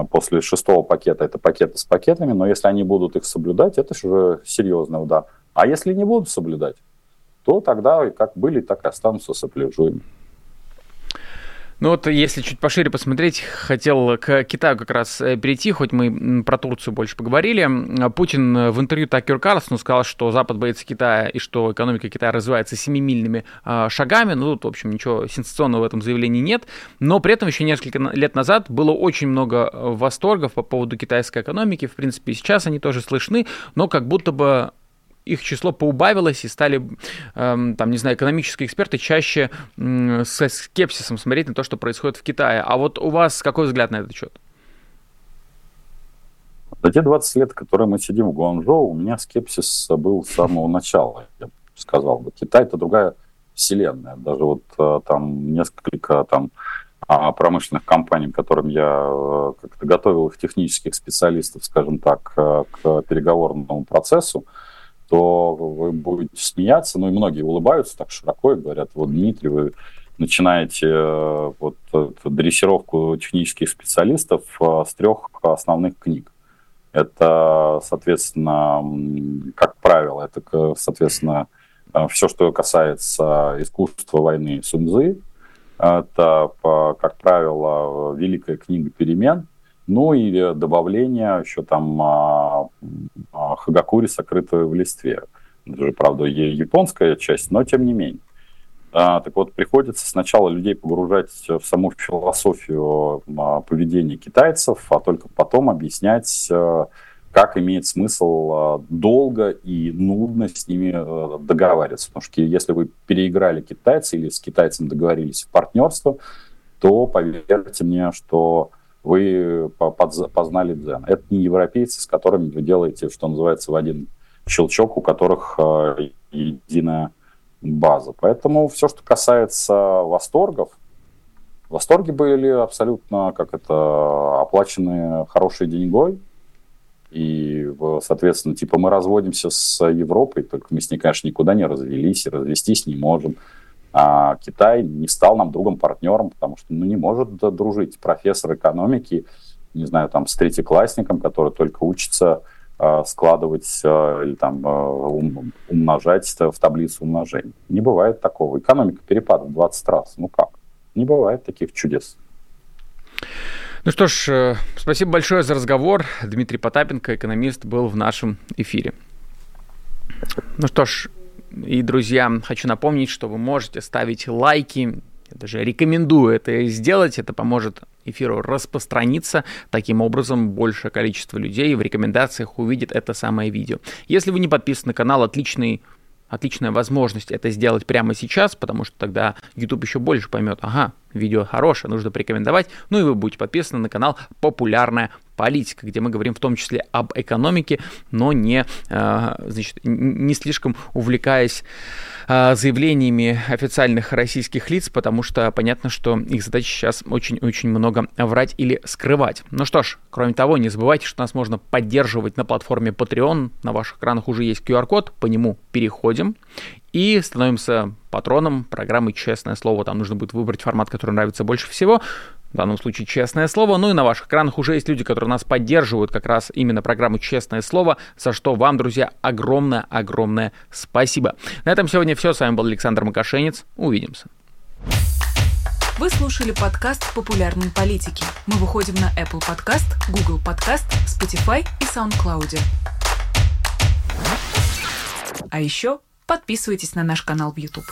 после 0.09 0.41
шестого 0.41 0.83
пакета 0.83 1.25
это 1.25 1.37
пакеты 1.37 1.77
с 1.77 1.83
пакетами, 1.83 2.33
но 2.33 2.47
если 2.47 2.67
они 2.67 2.83
будут 2.83 3.15
их 3.15 3.25
соблюдать, 3.25 3.77
это 3.77 3.93
же 3.95 4.07
уже 4.07 4.41
серьезный 4.45 5.01
удар. 5.01 5.25
А 5.53 5.67
если 5.67 5.93
не 5.93 6.05
будут 6.05 6.29
соблюдать, 6.29 6.75
то 7.43 7.59
тогда 7.59 8.09
как 8.11 8.33
были, 8.35 8.61
так 8.61 8.83
и 8.85 8.87
останутся 8.87 9.33
сопляжуями. 9.33 10.01
Ну 11.79 11.91
вот 11.91 12.07
если 12.07 12.41
чуть 12.41 12.59
пошире 12.59 12.89
посмотреть, 12.89 13.39
хотел 13.39 14.17
к 14.17 14.43
Китаю 14.43 14.77
как 14.77 14.91
раз 14.91 15.21
э, 15.21 15.37
перейти, 15.37 15.71
хоть 15.71 15.93
мы 15.93 16.43
про 16.43 16.57
Турцию 16.57 16.93
больше 16.93 17.15
поговорили. 17.15 18.09
Путин 18.09 18.71
в 18.71 18.81
интервью 18.81 19.07
Такер 19.07 19.39
Карлсону 19.39 19.77
сказал, 19.77 20.03
что 20.03 20.29
Запад 20.31 20.57
боится 20.57 20.85
Китая 20.85 21.27
и 21.27 21.39
что 21.39 21.71
экономика 21.71 22.09
Китая 22.09 22.33
развивается 22.33 22.75
семимильными 22.75 23.45
а, 23.63 23.89
шагами. 23.89 24.33
Ну 24.33 24.55
тут, 24.55 24.65
в 24.65 24.67
общем, 24.67 24.91
ничего 24.91 25.25
сенсационного 25.27 25.83
в 25.83 25.85
этом 25.85 26.01
заявлении 26.01 26.41
нет. 26.41 26.67
Но 26.99 27.21
при 27.21 27.33
этом 27.33 27.47
еще 27.47 27.63
несколько 27.63 27.97
лет 27.97 28.35
назад 28.35 28.65
было 28.67 28.91
очень 28.91 29.27
много 29.27 29.69
э, 29.71 29.93
восторгов 29.93 30.53
по 30.53 30.63
поводу 30.63 30.97
китайской 30.97 31.43
экономики. 31.43 31.85
В 31.85 31.95
принципе, 31.95 32.33
сейчас 32.33 32.67
они 32.67 32.79
тоже 32.79 32.99
слышны, 32.99 33.47
но 33.75 33.87
как 33.87 34.05
будто 34.05 34.33
бы 34.33 34.71
их 35.25 35.43
число 35.43 35.71
поубавилось 35.71 36.43
и 36.45 36.47
стали, 36.47 36.81
эм, 37.35 37.75
там, 37.75 37.91
не 37.91 37.97
знаю, 37.97 38.15
экономические 38.15 38.67
эксперты 38.67 38.97
чаще 38.97 39.49
со 39.75 40.49
скепсисом 40.49 41.17
смотреть 41.17 41.47
на 41.47 41.53
то, 41.53 41.63
что 41.63 41.77
происходит 41.77 42.17
в 42.17 42.23
Китае. 42.23 42.61
А 42.61 42.77
вот 42.77 42.97
у 42.97 43.09
вас 43.09 43.41
какой 43.41 43.67
взгляд 43.67 43.91
на 43.91 43.97
этот 43.97 44.13
счет? 44.13 44.33
За 46.81 46.91
те 46.91 47.01
20 47.01 47.35
лет, 47.35 47.53
которые 47.53 47.87
мы 47.87 47.99
сидим 47.99 48.27
в 48.27 48.31
Гуанчжоу, 48.31 48.89
у 48.89 48.93
меня 48.93 49.17
скепсис 49.17 49.87
был 49.89 50.23
с 50.23 50.29
самого 50.29 50.67
начала, 50.67 51.27
я 51.39 51.47
бы 51.47 51.51
сказал. 51.75 52.23
Китай— 52.39 52.63
это 52.63 52.77
другая 52.77 53.15
вселенная. 53.53 54.15
Даже 54.15 54.45
вот 54.45 54.63
э, 54.77 55.01
там 55.05 55.53
несколько 55.53 56.23
там 56.23 56.51
а, 57.07 57.31
промышленных 57.31 57.83
компаний, 57.83 58.31
которым 58.31 58.69
я 58.69 59.07
э, 59.09 59.53
как-то 59.61 59.85
готовил 59.85 60.27
их 60.27 60.37
технических 60.37 60.95
специалистов, 60.95 61.65
скажем 61.65 61.99
так, 61.99 62.33
э, 62.37 62.63
к 62.71 63.01
переговорному 63.01 63.83
процессу, 63.83 64.45
то 65.09 65.55
вы 65.55 65.91
будете 65.91 66.35
смеяться, 66.35 66.99
ну 66.99 67.07
и 67.07 67.11
многие 67.11 67.41
улыбаются 67.41 67.97
так 67.97 68.11
широко 68.11 68.53
и 68.53 68.55
говорят, 68.55 68.91
вот, 68.93 69.09
Дмитрий, 69.09 69.49
вы 69.49 69.73
начинаете 70.17 70.87
э, 70.87 71.51
вот 71.59 71.77
дрессировку 72.23 73.17
технических 73.17 73.69
специалистов 73.69 74.43
э, 74.61 74.83
с 74.87 74.93
трех 74.93 75.29
основных 75.41 75.97
книг. 75.97 76.31
Это, 76.91 77.79
соответственно, 77.83 78.83
как 79.55 79.77
правило, 79.77 80.29
это, 80.31 80.75
соответственно, 80.77 81.47
э, 81.93 82.07
все, 82.09 82.27
что 82.27 82.51
касается 82.51 83.57
искусства 83.59 84.21
войны 84.21 84.61
Сунзы, 84.63 85.19
это, 85.77 86.51
как 86.61 87.17
правило, 87.19 88.13
великая 88.13 88.57
книга 88.57 88.89
перемен– 88.89 89.47
ну 89.89 90.13
и 90.13 90.53
добавление 90.53 91.41
еще 91.43 91.63
там 91.63 92.01
а, 92.01 92.69
а, 93.33 93.55
хагакури, 93.55 94.05
сокрытую 94.05 94.69
в 94.69 94.75
листве. 94.75 95.23
Это 95.65 95.85
же, 95.85 95.91
правда, 95.91 96.25
японская 96.25 97.15
часть, 97.15 97.51
но 97.51 97.63
тем 97.63 97.85
не 97.85 97.93
менее. 97.93 98.21
А, 98.91 99.19
так 99.19 99.35
вот, 99.35 99.53
приходится 99.53 100.07
сначала 100.07 100.49
людей 100.49 100.75
погружать 100.75 101.31
в 101.47 101.61
саму 101.61 101.91
философию 101.91 103.23
а, 103.37 103.61
поведения 103.61 104.15
китайцев, 104.15 104.85
а 104.91 104.99
только 104.99 105.27
потом 105.27 105.69
объяснять, 105.69 106.47
а, 106.51 106.87
как 107.31 107.57
имеет 107.57 107.85
смысл 107.87 108.51
а, 108.51 108.81
долго 108.89 109.49
и 109.49 109.91
нудно 109.91 110.47
с 110.49 110.67
ними 110.67 110.91
а, 110.93 111.39
договариваться. 111.39 112.09
Потому 112.09 112.21
что 112.21 112.41
если 112.41 112.73
вы 112.73 112.89
переиграли 113.07 113.61
китайца 113.61 114.17
или 114.17 114.29
с 114.29 114.39
китайцем 114.39 114.87
договорились 114.87 115.43
в 115.43 115.49
партнерство, 115.49 116.17
то 116.79 117.07
поверьте 117.07 117.83
мне, 117.83 118.11
что 118.11 118.71
вы 119.09 119.71
познали 120.33 120.75
дзен. 120.75 121.03
Это 121.07 121.23
не 121.31 121.39
европейцы, 121.39 121.99
с 121.99 122.05
которыми 122.05 122.51
вы 122.51 122.61
делаете, 122.61 123.09
что 123.09 123.27
называется, 123.27 123.71
в 123.71 123.75
один 123.75 124.07
щелчок, 124.47 124.97
у 124.97 125.01
которых 125.01 125.55
э, 125.57 126.09
единая 126.31 127.11
база. 127.61 128.13
Поэтому 128.19 128.67
все, 128.67 128.87
что 128.87 129.01
касается 129.03 129.73
восторгов, 129.73 130.69
восторги 131.69 132.11
были 132.11 132.49
абсолютно, 132.49 133.33
как 133.35 133.53
это, 133.53 134.41
оплачены 134.41 135.25
хорошей 135.27 135.65
деньгой. 135.65 136.19
И, 137.09 137.67
соответственно, 138.03 138.55
типа 138.55 138.77
мы 138.77 138.91
разводимся 138.91 139.49
с 139.49 139.83
Европой, 139.83 140.43
только 140.43 140.67
мы 140.69 140.81
с 140.81 140.91
ней, 140.91 140.99
конечно, 140.99 141.27
никуда 141.27 141.55
не 141.55 141.65
развелись 141.65 142.27
и 142.27 142.29
развестись 142.29 142.85
не 142.85 142.95
можем 142.95 143.37
а 143.91 144.35
Китай 144.35 144.83
не 144.83 145.07
стал 145.07 145.35
нам 145.35 145.51
другом-партнером, 145.51 146.29
потому 146.29 146.57
что 146.57 146.67
ну, 146.69 146.85
не 146.85 146.95
может 146.95 147.35
дружить 147.37 147.99
профессор 147.99 148.53
экономики, 148.53 149.25
не 149.73 149.85
знаю, 149.85 150.09
там, 150.09 150.27
с 150.27 150.35
третьеклассником, 150.35 151.19
который 151.19 151.51
только 151.51 151.83
учится 151.83 152.43
э, 152.79 153.03
складывать 153.05 153.81
э, 153.83 154.21
или 154.25 154.35
там 154.35 154.65
э, 154.65 154.69
ум, 154.69 155.53
умножать 155.67 156.27
в 156.39 156.59
таблицу 156.59 157.03
умножения. 157.03 157.53
Не 157.67 157.81
бывает 157.81 158.21
такого. 158.21 158.59
Экономика 158.59 159.01
перепада 159.07 159.45
в 159.45 159.53
20 159.53 159.89
раз. 159.89 160.13
Ну 160.17 160.27
как? 160.27 160.49
Не 160.95 161.05
бывает 161.05 161.43
таких 161.43 161.73
чудес. 161.73 162.17
Ну 163.85 163.91
что 163.91 164.07
ж, 164.07 164.29
э, 164.29 164.55
спасибо 164.75 165.11
большое 165.11 165.43
за 165.43 165.53
разговор. 165.53 166.05
Дмитрий 166.23 166.57
Потапенко, 166.57 167.15
экономист, 167.15 167.65
был 167.65 167.87
в 167.87 167.95
нашем 167.95 168.37
эфире. 168.57 168.93
Ну 170.57 170.67
что 170.67 170.85
ж, 170.85 171.09
и, 171.51 171.81
друзья, 171.81 172.31
хочу 172.43 172.67
напомнить, 172.67 173.09
что 173.09 173.27
вы 173.27 173.37
можете 173.37 173.81
ставить 173.81 174.27
лайки. 174.27 175.01
Я 175.31 175.37
даже 175.37 175.63
рекомендую 175.63 176.35
это 176.35 176.65
сделать. 176.67 177.19
Это 177.19 177.33
поможет 177.33 177.81
эфиру 178.05 178.41
распространиться. 178.41 179.43
Таким 179.69 180.01
образом, 180.01 180.51
большее 180.51 180.91
количество 180.91 181.37
людей 181.37 181.73
в 181.75 181.81
рекомендациях 181.81 182.59
увидит 182.59 182.91
это 182.91 183.13
самое 183.13 183.49
видео. 183.49 183.77
Если 184.07 184.31
вы 184.31 184.39
не 184.39 184.47
подписаны 184.47 184.89
на 184.89 184.93
канал, 184.93 185.23
отличный 185.23 185.81
отличная 186.29 186.71
возможность 186.71 187.31
это 187.31 187.49
сделать 187.49 187.85
прямо 187.85 188.13
сейчас, 188.13 188.55
потому 188.55 188.83
что 188.83 188.95
тогда 188.97 189.35
YouTube 189.55 189.83
еще 189.83 189.99
больше 189.99 190.29
поймет, 190.29 190.59
ага, 190.61 190.93
видео 191.13 191.43
хорошее, 191.43 191.91
нужно 191.91 192.11
порекомендовать. 192.11 192.67
Ну 192.89 192.99
и 192.99 193.03
вы 193.03 193.15
будете 193.15 193.39
подписаны 193.39 193.79
на 193.79 193.89
канал 193.89 194.17
«Популярная 194.39 195.09
политика», 195.39 195.87
где 195.87 196.01
мы 196.01 196.09
говорим 196.09 196.33
в 196.33 196.39
том 196.39 196.57
числе 196.57 196.83
об 196.91 197.13
экономике, 197.15 197.79
но 198.11 198.33
не, 198.33 198.65
э, 198.89 199.35
значит, 199.47 199.77
не 199.85 200.33
слишком 200.33 200.75
увлекаясь 200.93 201.63
э, 202.27 202.55
заявлениями 202.55 203.39
официальных 203.47 204.11
российских 204.11 204.69
лиц, 204.69 204.89
потому 204.89 205.23
что 205.23 205.49
понятно, 205.51 205.89
что 205.89 206.19
их 206.19 206.43
задача 206.43 206.67
сейчас 206.67 207.03
очень-очень 207.09 207.69
много 207.69 208.09
врать 208.17 208.53
или 208.57 208.81
скрывать. 208.83 209.43
Ну 209.49 209.63
что 209.63 209.81
ж, 209.81 209.97
кроме 210.09 210.33
того, 210.33 210.57
не 210.57 210.67
забывайте, 210.67 211.07
что 211.07 211.23
нас 211.23 211.33
можно 211.33 211.57
поддерживать 211.57 212.35
на 212.35 212.43
платформе 212.43 212.91
Patreon. 212.91 213.51
На 213.63 213.71
ваших 213.71 213.99
экранах 213.99 214.27
уже 214.27 214.43
есть 214.43 214.61
QR-код, 214.67 215.13
по 215.21 215.27
нему 215.27 215.57
переходим 215.71 216.35
и 216.91 217.21
становимся 217.21 217.93
патроном 218.09 218.63
программы 218.63 219.13
«Честное 219.13 219.55
слово». 219.55 219.85
Там 219.85 219.99
нужно 219.99 220.15
будет 220.15 220.33
выбрать 220.33 220.61
формат, 220.61 220.89
который 220.89 221.11
нравится 221.11 221.43
больше 221.43 221.69
всего. 221.69 222.01
В 222.51 222.57
данном 222.57 222.77
случае 222.77 223.05
«Честное 223.05 223.47
слово». 223.47 223.77
Ну 223.77 223.91
и 223.91 223.93
на 223.93 224.03
ваших 224.03 224.27
экранах 224.27 224.57
уже 224.57 224.73
есть 224.75 224.89
люди, 224.89 225.03
которые 225.03 225.29
нас 225.29 225.43
поддерживают 225.43 226.11
как 226.11 226.25
раз 226.25 226.51
именно 226.53 226.81
программу 226.81 227.19
«Честное 227.19 227.61
слово», 227.61 227.97
за 228.17 228.33
что 228.33 228.55
вам, 228.55 228.77
друзья, 228.77 229.11
огромное-огромное 229.21 230.51
спасибо. 230.71 231.35
На 231.65 231.71
этом 231.71 231.87
сегодня 231.87 232.15
все. 232.15 232.33
С 232.33 232.39
вами 232.39 232.55
был 232.55 232.65
Александр 232.65 233.03
Макашенец. 233.03 233.65
Увидимся. 233.75 234.25
Вы 235.97 236.09
слушали 236.09 236.51
подкаст 236.51 237.13
«Популярные 237.13 237.69
политики». 237.71 238.23
Мы 238.47 238.55
выходим 238.57 238.95
на 238.95 239.11
Apple 239.21 239.41
Podcast, 239.41 239.95
Google 240.09 240.39
Podcast, 240.39 240.87
Spotify 241.05 241.65
и 241.81 241.85
SoundCloud. 241.85 242.59
А 245.51 245.59
еще 245.59 245.99
Подписывайтесь 246.29 246.93
на 246.93 247.01
наш 247.01 247.23
канал 247.23 247.51
в 247.51 247.57
YouTube. 247.57 247.89